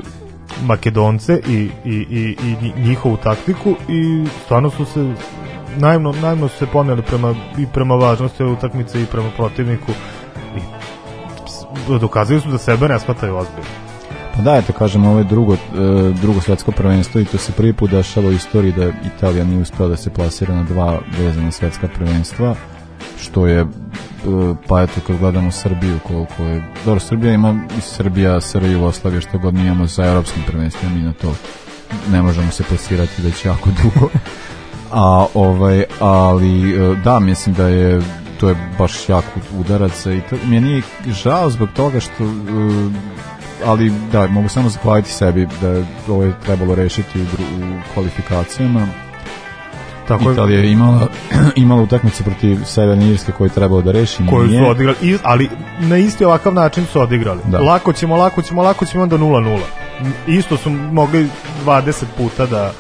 Makedonce 0.62 1.40
i, 1.48 1.68
i, 1.84 1.94
i, 2.10 2.36
i 2.62 2.72
njihovu 2.80 3.16
taktiku 3.16 3.74
i 3.88 4.26
stvarno 4.44 4.70
su 4.70 4.84
se 4.84 5.14
najmno, 5.78 6.12
najmno 6.22 6.48
su 6.48 6.58
se 6.58 6.66
poneli 6.66 7.02
prema, 7.02 7.34
i 7.58 7.66
prema 7.66 7.94
važnosti 7.94 8.44
utakmice 8.44 9.02
i 9.02 9.06
prema 9.06 9.30
protivniku 9.36 9.92
i 10.56 11.98
dokazuju 11.98 12.40
su 12.40 12.48
da 12.48 12.58
sebe 12.58 12.88
ne 12.88 12.98
shvataju 12.98 13.36
ozbiljno. 13.36 13.68
Pa 14.36 14.42
da, 14.42 14.56
eto 14.56 14.72
kažem, 14.72 15.06
ovo 15.06 15.18
je 15.18 15.24
drugo, 15.24 15.54
e, 15.54 15.58
drugo 16.20 16.40
svetsko 16.40 16.72
prvenstvo 16.72 17.20
i 17.20 17.24
to 17.24 17.38
se 17.38 17.52
prvi 17.52 17.72
put 17.72 17.90
dešava 17.90 18.28
u 18.28 18.32
istoriji 18.32 18.72
da 18.72 18.92
Italija 19.16 19.44
nije 19.44 19.62
uspela 19.62 19.88
da 19.88 19.96
se 19.96 20.10
plasira 20.10 20.54
na 20.54 20.62
dva 20.62 20.98
vezana 21.18 21.50
svetska 21.50 21.88
prvenstva, 21.94 22.54
što 23.22 23.46
je 23.46 23.66
E, 24.22 24.54
pa 24.68 24.82
eto 24.82 25.00
kad 25.06 25.18
gledamo 25.18 25.50
Srbiju 25.50 25.98
koliko 26.06 26.42
je 26.42 26.62
dobro 26.84 27.00
Srbija 27.00 27.32
ima 27.34 27.54
i 27.78 27.80
Srbija, 27.80 28.40
Srbija 28.40 28.72
Jugoslavija 28.72 29.20
što 29.20 29.38
god 29.38 29.54
mi 29.54 29.60
imamo 29.60 29.88
sa 29.88 30.04
evropskim 30.06 30.42
prvenstvima 30.46 30.94
mi 30.94 31.00
na 31.02 31.12
to 31.12 31.34
ne 32.10 32.22
možemo 32.22 32.50
se 32.50 32.62
plasirati 32.62 33.22
već 33.22 33.44
jako 33.44 33.70
dugo. 33.82 34.08
A 34.92 35.26
ovaj 35.34 35.84
ali 36.00 36.74
e, 36.74 36.96
da 37.04 37.18
mislim 37.18 37.54
da 37.54 37.68
je 37.68 38.02
to 38.40 38.48
je 38.48 38.56
baš 38.78 39.08
jak 39.08 39.24
udarac 39.58 40.06
i 40.06 40.20
to, 40.30 40.36
mi 40.44 40.56
je 40.56 40.60
nije 40.60 40.82
žao 41.22 41.50
zbog 41.50 41.68
toga 41.76 42.00
što 42.00 42.24
e, 42.24 42.28
ali 43.64 43.92
da, 44.12 44.26
mogu 44.26 44.48
samo 44.48 44.68
zahvaliti 44.68 45.10
sebi 45.10 45.48
da 45.60 45.84
ovo 46.08 46.22
je 46.22 46.34
trebalo 46.44 46.74
rešiti 46.74 47.20
u, 47.20 47.22
u 47.22 47.26
kvalifikacijama 47.94 48.86
Tako 50.08 50.32
Italija 50.32 50.60
je 50.60 50.72
imala, 50.72 51.08
imala 51.56 51.82
utakmice 51.82 52.24
protiv 52.24 52.64
Severne 52.64 53.10
Irske 53.10 53.32
koju 53.32 53.46
je 53.46 53.52
trebalo 53.52 53.82
da 53.82 53.92
reši. 53.92 54.22
Koju 54.30 54.48
su 54.48 54.66
odigrali, 54.68 55.18
ali 55.22 55.50
na 55.80 55.96
isti 55.96 56.24
ovakav 56.24 56.54
način 56.54 56.86
su 56.86 57.00
odigrali. 57.00 57.40
Da. 57.44 57.58
Lako 57.58 57.92
ćemo, 57.92 58.16
lako 58.16 58.42
ćemo, 58.42 58.62
lako 58.62 58.86
ćemo, 58.86 59.02
onda 59.02 59.18
0-0. 59.18 59.58
Isto 60.26 60.56
su 60.56 60.70
mogli 60.70 61.28
20 61.66 62.04
puta 62.16 62.46
da 62.46 62.72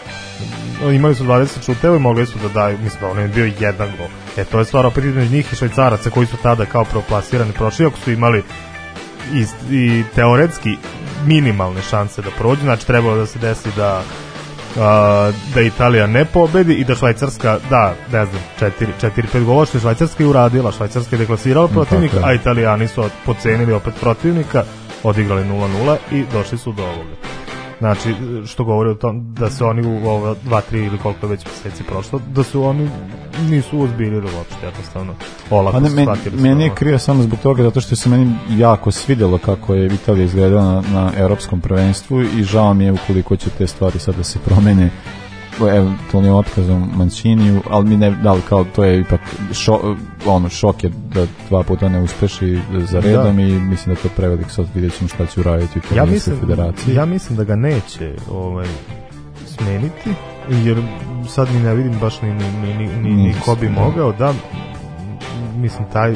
imali 0.92 1.14
su 1.14 1.24
20 1.24 1.64
šuteva 1.64 1.96
i 1.96 2.00
mogli 2.00 2.26
su 2.26 2.38
da 2.42 2.48
daju, 2.48 2.78
mislim 2.78 3.00
da 3.00 3.10
ono 3.10 3.20
je 3.20 3.28
bio 3.28 3.52
jedan 3.60 3.88
gol. 3.98 4.06
E 4.36 4.44
to 4.44 4.58
je 4.58 4.64
stvar 4.64 4.86
opet 4.86 5.04
između 5.04 5.32
njih 5.32 5.52
i 5.52 5.56
švajcaraca 5.56 6.10
koji 6.10 6.26
su 6.26 6.36
tada 6.42 6.64
kao 6.64 6.84
proplasirani 6.84 7.52
prošli, 7.52 7.86
ako 7.86 7.98
su 7.98 8.10
imali 8.10 8.42
i, 9.34 9.44
i 9.70 10.04
teoretski 10.14 10.76
minimalne 11.26 11.82
šanse 11.82 12.22
da 12.22 12.30
prođu, 12.38 12.60
znači 12.62 12.86
trebalo 12.86 13.16
da 13.16 13.26
se 13.26 13.38
desi 13.38 13.68
da 13.76 14.02
da 15.54 15.60
Italija 15.60 16.06
ne 16.06 16.24
pobedi 16.24 16.74
i 16.74 16.84
da 16.84 16.94
Švajcarska 16.94 17.58
da, 17.70 17.94
ne 18.12 18.26
znam, 18.26 18.42
4 18.60 18.70
4 19.00 19.22
5 19.34 19.44
golova 19.44 19.66
što 19.66 19.78
je 19.78 19.80
Švajcarska 19.80 20.22
i 20.22 20.26
uradila, 20.26 20.72
Švajcarska 20.72 21.16
je 21.16 21.20
deklasirala 21.20 21.68
protivnika, 21.68 22.16
a 22.22 22.34
Italijani 22.34 22.88
su 22.88 23.04
pocenili 23.26 23.72
opet 23.72 23.94
protivnika, 24.00 24.64
odigrali 25.02 25.42
0:0 25.42 25.96
i 26.12 26.24
došli 26.32 26.58
su 26.58 26.72
do 26.72 26.82
ovoga. 26.82 27.51
Znači, 27.82 28.14
što 28.46 28.64
govori 28.64 28.90
o 28.90 28.94
tom 28.94 29.34
da 29.34 29.50
se 29.50 29.64
oni 29.64 29.86
u 29.86 30.08
ovo 30.08 30.36
2 30.44 30.60
3 30.72 30.86
ili 30.86 30.98
koliko 30.98 31.26
već 31.26 31.46
meseci 31.46 31.84
prošlo, 31.84 32.20
da 32.34 32.42
su 32.42 32.62
oni 32.62 32.88
nisu 33.50 33.78
uzbiljili 33.78 34.26
uopšte, 34.36 34.66
jednostavno. 34.66 35.14
Olako 35.50 35.72
pa 35.72 35.80
ne, 35.80 35.90
men, 35.90 36.08
meni 36.32 36.64
je 36.64 36.74
krivo 36.74 36.98
samo 36.98 37.22
zbog 37.22 37.38
toga, 37.38 37.62
zato 37.62 37.80
što 37.80 37.96
se 37.96 38.08
meni 38.08 38.34
jako 38.50 38.90
svidelo 38.90 39.38
kako 39.38 39.74
je 39.74 39.86
Italija 39.86 40.24
izgledala 40.24 40.72
na, 40.72 40.82
na 40.92 41.12
evropskom 41.16 41.60
prvenstvu 41.60 42.22
i 42.22 42.42
žao 42.42 42.74
mi 42.74 42.84
je 42.84 42.92
ukoliko 42.92 43.36
će 43.36 43.50
te 43.50 43.66
stvari 43.66 43.98
sad 43.98 44.14
da 44.16 44.24
se 44.24 44.38
promene 44.38 44.90
eventualnim 45.60 46.34
otkazom 46.34 46.90
Manciniju, 46.94 47.62
ali 47.70 47.88
mi 47.88 47.96
ne, 47.96 48.10
da 48.10 48.32
li 48.32 48.40
kao 48.48 48.64
to 48.64 48.84
je 48.84 49.00
ipak 49.00 49.20
šo, 49.52 49.96
ono, 50.26 50.48
šok 50.48 50.84
je 50.84 50.90
da 51.14 51.26
dva 51.48 51.62
puta 51.62 51.88
ne 51.88 52.00
uspeši 52.00 52.58
za 52.78 53.00
da. 53.00 53.06
redom 53.06 53.36
da. 53.36 53.42
i 53.42 53.60
mislim 53.60 53.94
da 53.94 54.00
to 54.00 54.08
prevelik 54.16 54.50
sad 54.50 54.66
vidjet 54.74 54.98
ćemo 54.98 55.08
šta 55.08 55.26
će 55.26 55.40
uraditi 55.40 55.78
u 55.78 55.96
ja 55.96 56.04
mislim, 56.04 56.36
federaciji. 56.40 56.94
Ja 56.94 57.04
mislim 57.06 57.36
da 57.36 57.44
ga 57.44 57.56
neće 57.56 58.14
ovaj, 58.30 58.66
smeniti, 59.46 60.10
jer 60.64 60.82
sad 61.28 61.48
mi 61.54 61.60
ne 61.60 61.74
vidim 61.74 61.98
baš 62.00 62.22
ni, 62.22 62.34
ni, 62.34 62.50
ni, 62.62 62.74
ni, 62.74 62.86
ni, 63.00 63.14
ni 63.14 63.34
ko 63.44 63.54
bi 63.54 63.68
mogao, 63.68 64.12
da, 64.12 64.34
mislim, 65.56 65.88
taj 65.92 66.14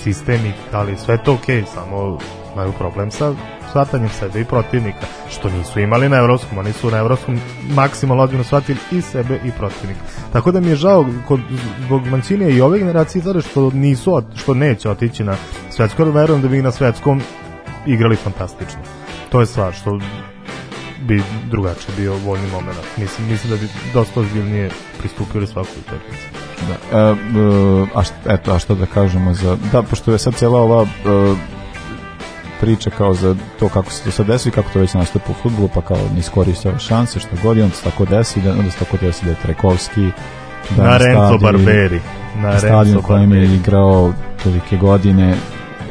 sistem 0.00 0.46
i 0.46 0.52
ali 0.72 0.96
sve 0.96 1.18
to 1.24 1.34
okej, 1.34 1.62
okay, 1.62 1.66
samo 1.74 2.18
imaju 2.54 2.72
problem 2.72 3.10
sa 3.10 3.34
shvatanjem 3.76 4.08
sebe 4.08 4.40
i 4.40 4.44
protivnika, 4.44 5.06
što 5.30 5.50
nisu 5.50 5.80
imali 5.80 6.08
na 6.08 6.16
evropskom, 6.16 6.58
oni 6.58 6.72
su 6.72 6.90
na 6.90 6.98
evropskom 6.98 7.40
maksimalno 7.74 8.22
ozbiljno 8.22 8.44
shvatili 8.44 8.78
i 8.92 9.00
sebe 9.02 9.40
i 9.44 9.50
protivnika. 9.50 10.00
Tako 10.32 10.52
da 10.52 10.60
mi 10.60 10.68
je 10.68 10.76
žao 10.76 11.06
kod, 11.28 11.40
zbog 11.86 12.06
Mancinija 12.06 12.48
i 12.48 12.60
ove 12.60 12.78
generacije 12.78 13.20
izgleda 13.20 13.40
što 13.40 13.70
nisu, 13.70 14.22
što 14.36 14.54
neće 14.54 14.90
otići 14.90 15.24
na 15.24 15.36
svetsko, 15.70 16.04
verujem 16.04 16.42
da 16.42 16.48
bi 16.48 16.62
na 16.62 16.70
svetskom 16.70 17.20
igrali 17.86 18.16
fantastično. 18.16 18.80
To 19.28 19.40
je 19.40 19.46
stvar, 19.46 19.72
što 19.72 19.98
bi 21.00 21.22
drugačije 21.50 21.94
bio 21.96 22.14
voljni 22.24 22.46
moment. 22.52 22.78
Mislim, 22.96 23.28
mislim 23.28 23.50
da 23.50 23.56
bi 23.56 23.68
dosta 23.94 24.20
ozbiljnije 24.20 24.70
pristupili 24.98 25.46
svakoj 25.46 25.80
utakmici. 25.80 26.26
Da, 26.68 26.98
e, 26.98 27.02
e, 27.02 27.14
a 27.94 28.02
što, 28.02 28.14
eto, 28.26 28.52
a 28.52 28.58
što 28.58 28.74
da 28.74 28.86
kažemo 28.86 29.34
za... 29.34 29.56
Da, 29.72 29.82
pošto 29.82 30.12
je 30.12 30.18
sad 30.18 30.34
cijela 30.34 30.60
ova 30.60 30.82
e, 30.82 31.55
priča 32.60 32.90
kao 32.90 33.14
za 33.14 33.36
to 33.58 33.68
kako 33.68 33.90
se 33.90 34.04
to 34.04 34.10
sad 34.10 34.26
desi, 34.26 34.50
kako 34.50 34.70
to 34.72 34.78
već 34.78 34.94
nastupa 34.94 35.30
u 35.30 35.34
futbolu, 35.42 35.68
pa 35.74 35.80
kao 35.80 35.98
ne 36.14 36.18
iskoristio 36.18 36.78
šanse, 36.78 37.20
što 37.20 37.28
god 37.42 37.56
i 37.56 37.62
onda 37.62 37.74
se 37.74 37.82
tako 37.82 38.04
desi, 38.04 38.40
da, 38.40 38.50
onda 38.50 38.70
se 38.70 38.78
tako 38.78 38.96
desi 38.96 39.24
da 39.24 39.30
je 39.30 39.36
Trekovski 39.42 40.10
da 40.76 40.82
na 40.82 40.96
Renzo 40.96 41.38
Barberi. 41.38 42.00
Na 42.36 42.58
stadion 42.58 43.02
kojem 43.02 43.32
je 43.32 43.54
igrao 43.54 44.12
tolike 44.42 44.76
godine 44.76 45.36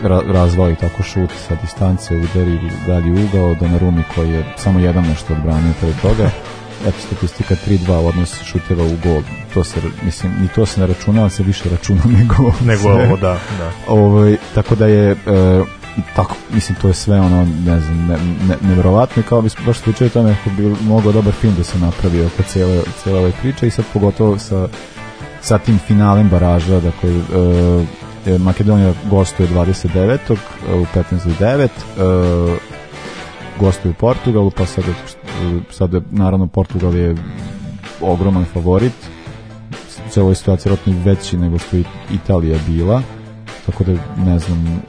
ra 0.03 0.21
razvao 0.27 0.71
i 0.71 0.75
tako 0.75 1.03
šut 1.03 1.29
sa 1.47 1.55
distance 1.61 2.15
udari 2.15 2.59
dalji 2.87 3.11
ugao 3.11 3.55
Rumi 3.79 4.03
koji 4.15 4.29
je 4.31 4.43
samo 4.57 4.79
jedan 4.79 5.03
nešto 5.03 5.33
odbranio 5.33 5.73
pre 5.79 5.93
toga. 6.01 6.29
Eto 6.87 6.97
statistika 6.99 7.55
3-2 7.67 7.91
odnos 7.91 8.43
šuteva 8.43 8.83
u 8.83 8.97
gol. 9.03 9.21
To 9.53 9.63
se 9.63 9.79
mislim 10.03 10.33
ni 10.41 10.47
to 10.47 10.65
se 10.65 10.79
ne 10.79 10.87
računa 10.87 11.21
ali 11.21 11.29
se 11.29 11.43
više 11.43 11.69
računa 11.69 12.01
nego 12.19 12.51
nego 12.61 12.89
ovo 12.89 13.17
da 13.17 13.37
da. 13.57 13.71
Ovaj 13.87 14.37
tako 14.55 14.75
da 14.75 14.87
je 14.87 15.11
e, 15.11 15.15
tako, 16.15 16.35
mislim, 16.53 16.77
to 16.81 16.87
je 16.87 16.93
sve 16.93 17.19
ono, 17.19 17.47
ne 17.65 17.79
znam, 17.79 18.07
ne, 18.07 18.17
ne, 18.47 18.57
nevjerovatno 18.61 19.23
kao 19.29 19.41
bi 19.41 19.49
baš 19.65 19.77
slučaju 19.77 20.09
tome 20.09 20.35
kako 20.43 20.55
bi 20.55 20.75
mogao 20.81 21.11
dobar 21.11 21.33
film 21.33 21.55
da 21.57 21.63
se 21.63 21.79
napravi 21.79 22.25
oko 22.25 22.43
cijele, 22.43 22.83
cijele 23.03 23.19
ove 23.19 23.31
priče 23.41 23.67
i 23.67 23.71
sad 23.71 23.85
pogotovo 23.93 24.39
sa, 24.39 24.67
sa 25.41 25.57
tim 25.57 25.79
finalem 25.87 26.29
baraža, 26.29 26.79
dakle, 26.79 27.09
uh, 27.09 28.39
Makedonija 28.39 28.93
gostuje 29.09 29.49
29. 29.49 30.17
u 30.73 30.85
15 30.95 31.29
9 31.39 31.67
uh, 31.67 32.57
gostuje 33.59 33.89
u 33.89 33.93
Portugalu, 33.93 34.51
pa 34.51 34.65
sad, 34.65 34.83
sad 35.71 35.91
naravno 36.11 36.47
Portugal 36.47 36.95
je 36.95 37.15
ogroman 38.01 38.45
favorit 38.53 38.93
u 40.07 40.09
celoj 40.09 40.35
situaciji 40.35 40.69
rotni 40.69 41.01
veći 41.03 41.37
nego 41.37 41.59
što 41.59 41.77
je 41.77 41.83
Italija 42.11 42.59
bila 42.67 43.01
tako 43.65 43.83
da 43.83 43.91
ne 44.25 44.39
znam 44.39 44.67
e, 44.67 44.81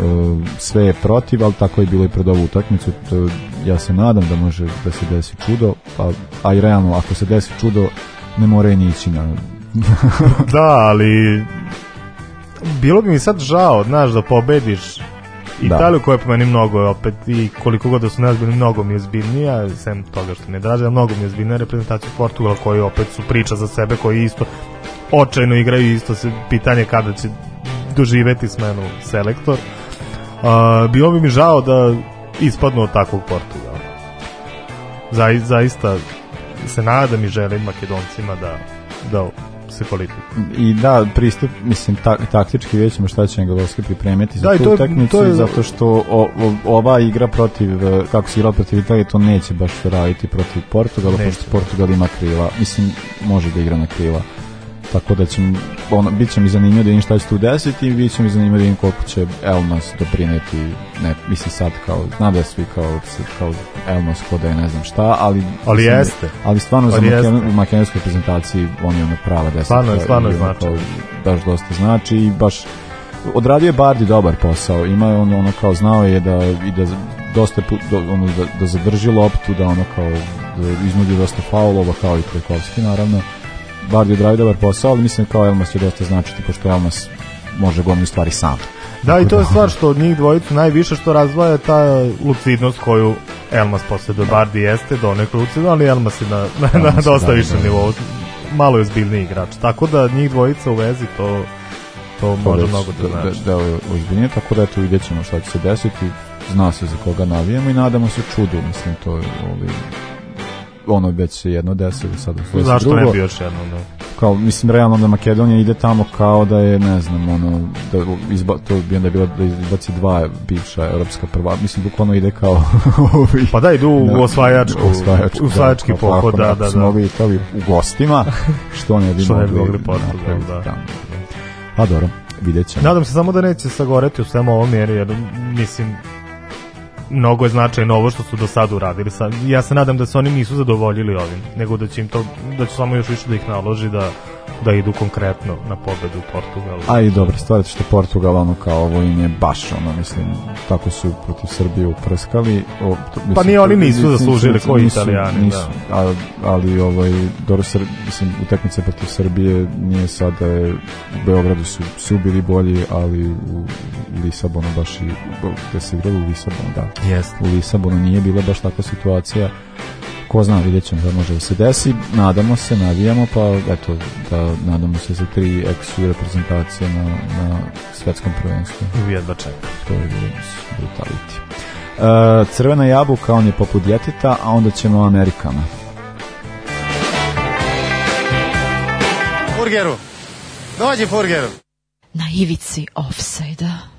sve 0.59 0.85
je 0.85 0.93
protiv, 0.93 1.45
ali 1.45 1.53
tako 1.53 1.81
je 1.81 1.87
bilo 1.87 2.05
i 2.05 2.09
pred 2.09 2.29
ovu 2.29 2.45
utakmicu 2.45 2.91
to, 3.11 3.29
ja 3.67 3.79
se 3.79 3.93
nadam 3.93 4.29
da 4.29 4.37
može 4.37 4.67
da 4.85 4.91
se 4.91 5.07
desi 5.11 5.37
čudo 5.47 5.75
a, 5.99 6.12
a 6.43 6.55
i 6.55 6.61
realno 6.61 6.95
ako 6.95 7.15
se 7.15 7.25
desi 7.25 7.51
čudo 7.61 7.89
ne 8.39 8.47
mora 8.47 8.71
i 8.71 8.77
nići 8.77 9.11
na 9.11 9.29
da, 10.53 10.69
ali 10.69 11.45
bilo 12.83 13.03
bi 13.03 13.11
mi 13.11 13.19
sad 13.19 13.41
žao, 13.41 13.85
znaš, 13.85 14.11
da 14.11 14.23
pobediš 14.23 14.99
Italiju 15.62 15.99
da. 15.99 16.05
koja 16.05 16.15
je 16.15 16.19
po 16.19 16.29
meni 16.29 16.45
mnogo 16.45 16.91
opet 16.91 17.15
i 17.27 17.49
koliko 17.62 17.91
god 17.91 18.01
da 18.03 18.09
su 18.09 18.23
nezbiljni 18.23 18.57
mnogo 18.57 18.85
mi 18.85 18.95
je 18.95 18.99
zbiljnija 18.99 19.69
sem 19.69 20.03
toga 20.03 20.35
što 20.35 20.45
mi 20.49 20.57
je 20.57 20.61
draže 20.61 20.91
mnogo 20.91 21.15
mi 21.15 21.23
je 21.23 21.29
zbiljnija 21.29 21.57
reprezentacija 21.57 22.11
Portugala 22.19 22.57
koji 22.65 22.81
opet 22.81 23.07
su 23.09 23.23
priča 23.29 23.57
za 23.57 23.67
sebe 23.67 23.97
koji 23.97 24.25
isto 24.25 24.45
očajno 25.12 25.55
igraju 25.55 25.95
isto 25.95 26.15
se 26.15 26.31
pitanje 26.51 26.85
kada 26.85 27.12
će 27.12 27.29
doživeti 27.96 28.48
smenu 28.48 28.82
selektor. 29.02 29.54
Uh, 29.54 30.90
bilo 30.90 31.11
bi 31.11 31.20
mi 31.20 31.28
žao 31.28 31.61
da 31.61 31.94
ispadnu 32.40 32.82
od 32.82 32.92
takvog 32.92 33.20
Portugala. 33.20 33.78
Za, 35.11 35.28
zaista 35.44 35.96
se 36.66 36.82
nadam 36.82 37.24
i 37.24 37.28
želim 37.28 37.62
Makedoncima 37.62 38.35
da, 38.35 38.59
da 39.12 39.28
se 39.68 39.85
kvalifikuju. 39.85 40.44
I 40.59 40.74
da, 40.74 41.06
pristup, 41.14 41.50
mislim, 41.64 41.96
ta, 42.04 42.16
taktički 42.32 42.76
vidjet 42.76 42.94
ćemo 42.94 43.09
šta 43.09 43.26
će 43.26 43.40
Engelovski 43.40 43.82
pripremiti 43.82 44.38
za 44.38 44.48
da, 44.48 44.59
tu 44.59 44.72
utakmicu, 44.72 45.16
je... 45.16 45.32
zato 45.32 45.62
što 45.62 45.87
o, 45.87 46.28
o, 46.38 46.54
ova 46.64 47.00
igra 47.00 47.28
protiv, 47.28 47.70
kako 48.12 48.28
se 48.28 48.40
igrala 48.40 48.52
protiv 48.52 48.78
Italije, 48.78 49.09
to 49.09 49.18
neće 49.18 49.54
baš 49.54 49.72
raditi 49.85 50.26
protiv 50.26 50.62
Portugala, 50.70 51.16
pošto 51.16 51.50
Portugal 51.50 51.90
ima 51.90 52.09
krila, 52.18 52.50
mislim, 52.59 52.92
može 53.24 53.50
da 53.50 53.61
igra 53.61 53.76
na 53.76 53.87
krila 53.87 54.22
tako 54.92 55.14
da 55.14 55.27
će 55.27 55.42
ono, 55.90 56.11
bit 56.11 56.31
će 56.31 56.40
mi 56.40 56.49
zanimljivo 56.49 56.83
da 56.83 56.88
vidim 56.88 57.03
šta 57.03 57.18
će 57.18 57.27
tu 57.27 57.38
desiti 57.38 57.87
i 57.87 57.94
bit 57.94 58.12
će 58.12 58.22
mi 58.22 58.31
zanimljivo 58.31 58.57
da 58.57 58.62
vidim 58.62 58.77
koliko 58.77 59.03
će 59.03 59.27
Elmas 59.44 59.92
doprineti 59.99 60.57
ne, 61.03 61.14
mislim 61.29 61.51
sad 61.51 61.72
kao, 61.87 62.05
znam 62.16 62.35
da 62.35 62.42
svi 62.42 62.64
kao, 62.75 63.01
kao 63.38 63.53
Elmas 63.88 64.18
ko 64.31 64.38
da 64.38 64.49
je 64.49 64.55
ne 64.55 64.68
znam 64.68 64.85
šta, 64.85 65.16
ali 65.20 65.43
ali 65.66 65.82
mislim, 65.82 65.99
jeste. 65.99 66.28
ali 66.45 66.61
stvarno 66.61 66.91
ali 66.93 67.22
za 67.22 67.28
u 67.30 67.53
makedonskoj 67.53 68.01
prezentaciji 68.01 68.68
on 68.84 68.97
je 68.97 69.05
ono 69.05 69.16
prava 69.24 69.51
desetka 69.51 69.64
stvarno 69.64 69.93
je, 69.93 70.01
stvarno 70.01 70.28
je 70.28 70.37
znači 70.37 70.66
baš 71.24 71.45
dosta 71.45 71.74
znači 71.74 72.16
i 72.16 72.30
baš 72.30 72.64
odradio 73.34 73.66
je 73.66 73.72
Bardi 73.72 74.05
dobar 74.05 74.37
posao. 74.43 74.87
Ima 74.87 75.07
on 75.07 75.34
ono 75.34 75.53
kao 75.61 75.74
znao 75.74 76.05
je 76.05 76.20
da 76.20 76.39
i 76.45 76.70
da 76.76 76.87
dosta 77.34 77.62
put, 77.62 77.80
do, 77.91 77.99
ono, 77.99 78.26
da, 78.26 78.45
da 78.61 78.66
zadrži 78.66 79.11
loptu 79.11 79.55
da 79.59 79.66
ono 79.66 79.84
kao 79.95 80.11
da 80.57 80.87
izmudi 80.87 81.16
dosta 81.16 81.43
faulova 81.51 81.93
kao 82.01 82.18
i 82.18 82.22
Krekovski 82.22 82.80
naravno 82.82 83.20
Vardy 83.91 84.12
odradio 84.12 84.37
dobar 84.37 84.57
posao, 84.57 84.91
ali 84.91 85.03
mislim 85.03 85.26
kao 85.26 85.47
Elmas 85.47 85.72
će 85.72 85.78
dosta 85.78 86.05
značiti, 86.05 86.43
pošto 86.43 86.70
Elmas 86.70 87.09
može 87.59 87.82
gomilu 87.82 88.07
stvari 88.07 88.30
sam. 88.30 88.59
Da, 89.03 89.20
i 89.20 89.28
to 89.28 89.39
je 89.39 89.45
stvar 89.45 89.70
što 89.70 89.89
od 89.89 89.99
njih 89.99 90.16
dvojicu 90.16 90.55
najviše 90.55 90.97
što 90.97 91.12
razvoja 91.12 91.59
ta 91.59 92.07
lucidnost 92.24 92.78
koju 92.78 93.14
Elmas 93.53 93.82
do 94.09 94.24
Bardi 94.24 94.61
jeste 94.61 94.97
do 94.97 95.14
nekoj 95.14 95.41
lucidnosti, 95.41 95.70
ali 95.70 95.87
Elmas 95.87 96.20
je 96.20 96.28
na, 96.28 96.47
na, 96.61 96.80
na 96.80 96.91
dosta 96.91 97.26
da, 97.26 97.32
više 97.32 97.57
da, 97.57 97.62
nivou. 97.62 97.93
Malo 98.55 98.78
je 98.78 98.82
ozbiljniji 98.82 99.22
igrač. 99.22 99.49
Tako 99.61 99.87
da 99.87 100.09
njih 100.09 100.30
dvojica 100.30 100.70
u 100.70 100.74
vezi 100.74 101.05
to 101.16 101.45
to 102.20 102.37
može 102.37 102.66
mnogo 102.66 102.93
da, 102.93 103.09
da 103.09 103.09
znači. 103.09 103.41
Da, 103.45 103.57
da 103.57 103.62
je 103.62 103.78
ozbiljnije, 103.95 104.28
tako 104.28 104.55
da 104.55 104.62
eto 104.62 104.80
vidjet 104.80 105.03
ćemo 105.09 105.22
šta 105.22 105.41
će 105.41 105.51
se 105.51 105.59
desiti. 105.59 106.07
Zna 106.53 106.72
se 106.72 106.87
za 106.87 106.97
koga 107.05 107.24
navijemo 107.24 107.70
i 107.70 107.74
nadamo 107.74 108.09
se 108.09 108.20
čudu, 108.34 108.62
mislim, 108.66 108.95
to 109.05 109.16
je 109.16 109.24
ovaj, 109.45 109.68
ono 110.87 111.11
već 111.11 111.30
se 111.30 111.51
jedno 111.51 111.74
desilo 111.74 112.12
sad 112.16 112.37
Zašto 112.55 112.91
drugo. 112.91 113.07
ne 113.07 113.12
bi 113.12 113.18
još 113.18 113.41
jedno, 113.41 113.59
da? 113.70 114.07
Kao, 114.20 114.34
mislim, 114.34 114.70
realno 114.70 114.97
da 114.99 115.07
Makedonija 115.07 115.61
ide 115.61 115.74
tamo 115.74 116.05
kao 116.16 116.45
da 116.45 116.59
je, 116.59 116.78
ne 116.78 117.01
znam, 117.01 117.28
ono, 117.28 117.61
da 117.93 117.99
izba, 118.30 118.59
to 118.68 118.74
bi 118.89 118.97
onda 118.97 119.11
bilo 119.11 119.26
da 119.39 119.45
izbaci 119.45 119.93
dva 119.93 120.28
bivša 120.49 120.91
evropska 120.91 121.26
prva, 121.26 121.57
mislim, 121.62 121.84
bukvalno 121.84 122.14
ide 122.14 122.30
kao 122.30 122.62
ovi, 123.14 123.47
Pa 123.53 123.61
da, 123.61 123.72
idu 123.72 123.89
u 123.89 124.22
osvajačku, 124.22 124.80
u 124.87 124.91
osvajačku, 124.91 125.45
u 125.45 125.47
osvajački 125.47 125.93
da, 125.93 125.99
pohod, 125.99 126.34
da, 126.34 126.47
da, 126.47 126.55
da. 126.55 126.70
Smo 126.70 126.80
mogli 126.80 127.05
Italiju 127.05 127.41
u 127.55 127.70
gostima, 127.70 128.24
što 128.78 129.01
ne 129.01 129.14
bi 129.14 129.24
što 129.24 129.32
mogli, 129.34 129.47
ne 129.47 129.53
bi 129.53 129.59
mogli 129.59 129.78
Portugal, 129.78 130.39
da. 130.49 130.62
Tamo. 130.62 130.82
Pa 131.76 131.87
dobro, 131.87 132.09
vidjet 132.41 132.66
ćemo. 132.66 132.89
Nadam 132.89 133.05
se 133.05 133.12
samo 133.12 133.32
da 133.32 133.41
neće 133.41 133.68
sagoreti 133.68 134.22
u 134.22 134.24
svemu 134.24 134.53
ovom 134.53 134.70
mjeri, 134.70 134.93
jer 134.93 135.16
mislim, 135.53 135.97
mnogo 137.11 137.44
je 137.44 137.48
značajno 137.48 137.94
ovo 137.94 138.11
što 138.11 138.22
su 138.22 138.36
do 138.36 138.46
sada 138.46 138.76
uradili. 138.76 139.11
Ja 139.46 139.62
se 139.62 139.74
nadam 139.74 139.96
da 139.96 140.07
se 140.07 140.18
oni 140.18 140.30
nisu 140.30 140.54
zadovoljili 140.54 141.14
ovim, 141.14 141.42
nego 141.57 141.76
da 141.76 141.86
će 141.86 142.00
im 142.00 142.09
to, 142.09 142.24
da 142.59 142.66
će 142.66 142.74
samo 142.74 142.96
još 142.96 143.09
više 143.09 143.28
da 143.28 143.34
ih 143.34 143.48
naloži 143.48 143.88
da 143.88 144.11
da 144.64 144.72
idu 144.72 144.92
konkretno 144.92 145.57
na 145.68 145.76
pobedu 145.76 146.18
u 146.18 146.32
Portugalu. 146.32 146.82
A 146.88 147.00
i 147.00 147.11
dobra 147.11 147.38
stvar 147.38 147.64
što 147.64 147.84
Portugal 147.90 148.36
ono 148.36 148.54
kao 148.64 148.82
ovo 148.82 149.02
im 149.02 149.20
je 149.20 149.28
baš 149.40 149.72
ono 149.72 149.92
mislim 149.98 150.26
tako 150.68 150.90
su 150.90 151.12
protiv 151.24 151.46
Srbije 151.46 151.86
uprskali. 151.86 152.62
O, 152.82 152.96
to, 153.14 153.20
mislim, 153.20 153.34
pa 153.34 153.42
ni 153.42 153.59
oni 153.59 153.76
nisu 153.76 154.11
zaslužili 154.11 154.61
koji 154.61 154.86
Italijani. 154.86 155.44
Nisu, 155.44 155.59
da. 155.88 155.96
A, 155.96 156.14
ali 156.44 156.80
ovaj 156.80 157.12
dobro 157.48 157.62
Sr, 157.62 157.80
mislim 158.07 158.34
utakmice 158.42 158.82
protiv 158.82 159.07
Srbije 159.07 159.66
nije 159.80 160.09
sada 160.09 160.46
je 160.46 160.72
u 160.72 160.76
Beogradu 161.26 161.64
su, 161.64 161.82
su 161.98 162.18
bili 162.18 162.42
bolji, 162.42 162.84
ali 162.90 163.30
u 163.30 163.64
Lisabonu 164.24 164.68
baš 164.76 165.00
i 165.00 165.11
gde 165.70 165.80
se 165.80 165.96
igrali 165.96 166.16
u 166.16 166.28
Lisabonu, 166.28 166.68
da. 166.74 166.88
Yes. 167.02 167.26
U 167.40 167.57
Lisabonu 167.57 167.96
nije 167.96 168.20
bila 168.20 168.42
baš 168.46 168.61
takva 168.61 168.84
situacija 168.84 169.50
ko 170.29 170.45
zna, 170.45 170.61
vidjet 170.61 170.85
ćemo 170.85 171.03
da 171.03 171.11
može 171.12 171.35
da 171.35 171.41
se 171.41 171.55
desi, 171.55 171.95
nadamo 172.14 172.57
se, 172.57 172.77
navijamo, 172.77 173.27
pa 173.35 173.72
eto, 173.72 173.97
da 174.31 174.55
nadamo 174.66 174.99
se 174.99 175.14
za 175.14 175.27
tri 175.35 175.61
ex 175.61 175.99
reprezentacije 175.99 176.91
na, 176.91 177.05
na 177.43 177.59
svetskom 177.95 178.33
prvenstvu. 178.43 178.87
Jedva 179.11 179.35
čeka. 179.35 179.68
To 179.89 179.93
je 179.95 180.11
brutality. 180.79 181.37
Uh, 181.99 182.49
crvena 182.49 182.87
jabuka, 182.87 183.35
on 183.35 183.47
je 183.47 183.53
poput 183.53 183.83
djeteta, 183.83 184.37
a 184.43 184.51
onda 184.51 184.70
ćemo 184.70 185.05
Amerikama. 185.05 185.62
Furgeru, 189.59 189.97
dođi 190.79 191.07
Furgeru. 191.07 191.49
Na 192.14 192.24
ivici 192.35 192.87
offside-a. 192.95 193.95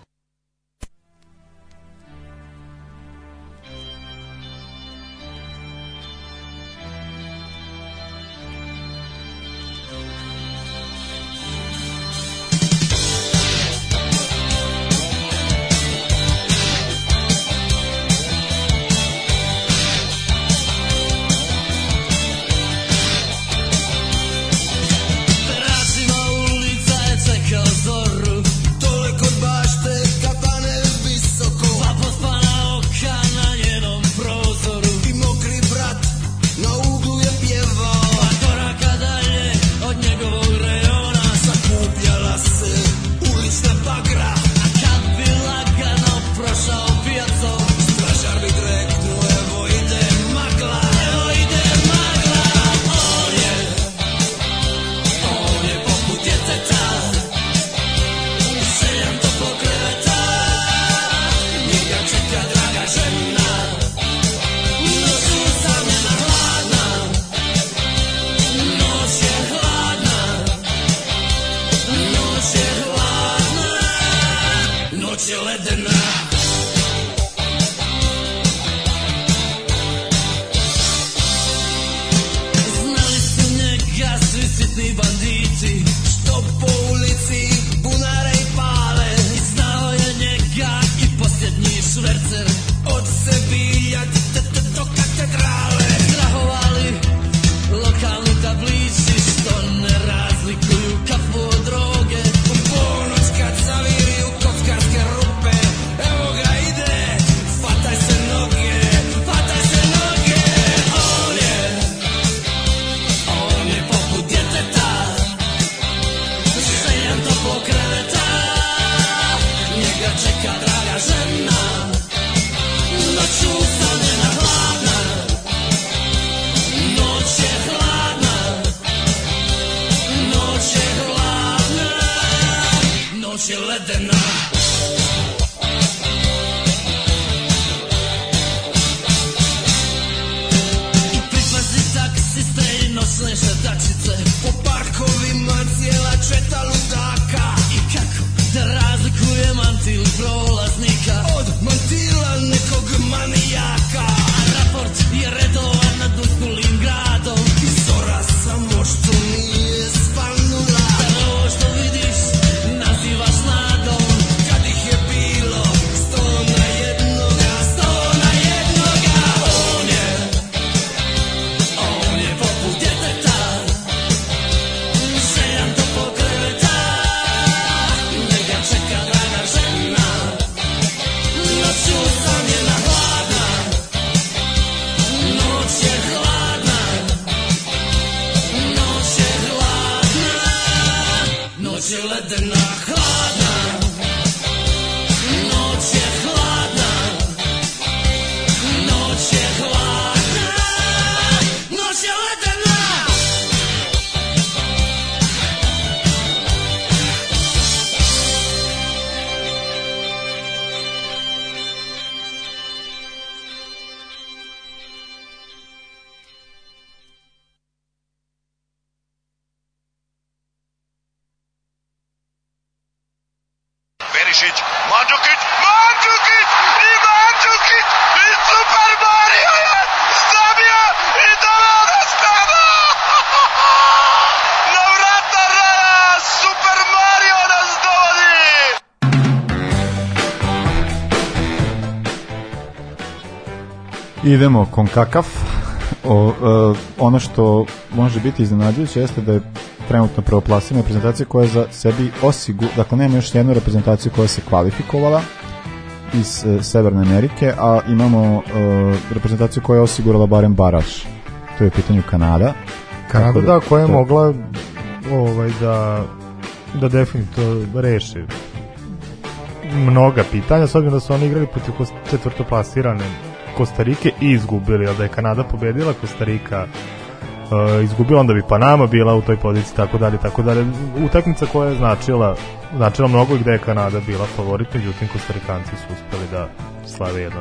Idemo 244.27 244.67
kon 244.71 244.87
kakav. 244.87 245.25
O, 246.03 246.29
e, 246.29 246.77
ono 246.99 247.19
što 247.19 247.65
može 247.95 248.19
biti 248.19 248.43
iznenađujuće 248.43 248.99
jeste 248.99 249.21
da 249.21 249.33
je 249.33 249.41
trenutno 249.87 250.23
prvoplasirana 250.23 250.81
reprezentacija 250.81 251.25
koja 251.25 251.43
je 251.43 251.49
za 251.49 251.65
sebi 251.71 252.11
osigu, 252.21 252.65
dakle 252.75 252.97
nema 252.97 253.15
još 253.15 253.35
jednu 253.35 253.53
reprezentaciju 253.53 254.11
koja 254.15 254.27
se 254.27 254.41
kvalifikovala 254.49 255.21
iz 256.13 256.45
e, 256.45 256.63
Severne 256.63 257.01
Amerike, 257.01 257.53
a 257.59 257.79
imamo 257.87 258.35
e, 258.35 259.13
reprezentaciju 259.13 259.63
koja 259.63 259.77
je 259.77 259.81
osigurala 259.81 260.25
barem 260.25 260.55
baraž. 260.55 261.03
To 261.57 261.63
je 261.63 261.67
u 261.67 261.71
pitanju 261.71 262.03
Kanada. 262.09 262.53
Kanada, 263.11 263.41
da, 263.41 263.59
koja 263.59 263.81
je 263.81 263.87
to- 263.87 263.93
mogla 263.93 264.33
ovaj, 265.11 265.51
da, 265.59 266.03
da 266.73 266.87
definitivno 266.89 267.81
reši 267.81 268.25
mnoga 269.73 270.23
pitanja, 270.31 270.67
s 270.67 270.75
obzirom 270.75 270.93
da 270.93 270.99
su 270.99 271.13
oni 271.13 271.25
igrali 271.25 271.47
protiv 271.47 271.73
četvrtoplasirane 272.09 273.05
Kostarike 273.57 274.11
i 274.21 274.31
izgubili, 274.31 274.87
ali 274.87 274.97
da 274.97 275.03
je 275.03 275.09
Kanada 275.09 275.43
pobedila, 275.43 275.93
Kostarika 275.93 276.67
uh, 277.51 277.83
izgubila, 277.83 278.19
onda 278.19 278.33
bi 278.33 278.43
Panama 278.49 278.87
bila 278.87 279.15
u 279.15 279.21
toj 279.21 279.37
poziciji, 279.37 279.75
tako 279.75 279.97
dalje, 279.97 280.17
tako 280.17 280.41
dalje. 280.41 280.65
Utakmica 281.05 281.45
koja 281.45 281.69
je 281.69 281.75
značila, 281.75 282.35
značila 282.75 283.07
mnogo 283.07 283.35
i 283.35 283.39
gde 283.39 283.51
je 283.51 283.57
Kanada 283.57 283.99
bila 284.07 284.25
favorit, 284.25 284.73
međutim 284.73 285.07
Kostarikanci 285.07 285.69
su 285.69 285.93
uspeli 285.93 286.27
da 286.31 286.47
slave 286.87 287.29
1-0. 287.29 287.31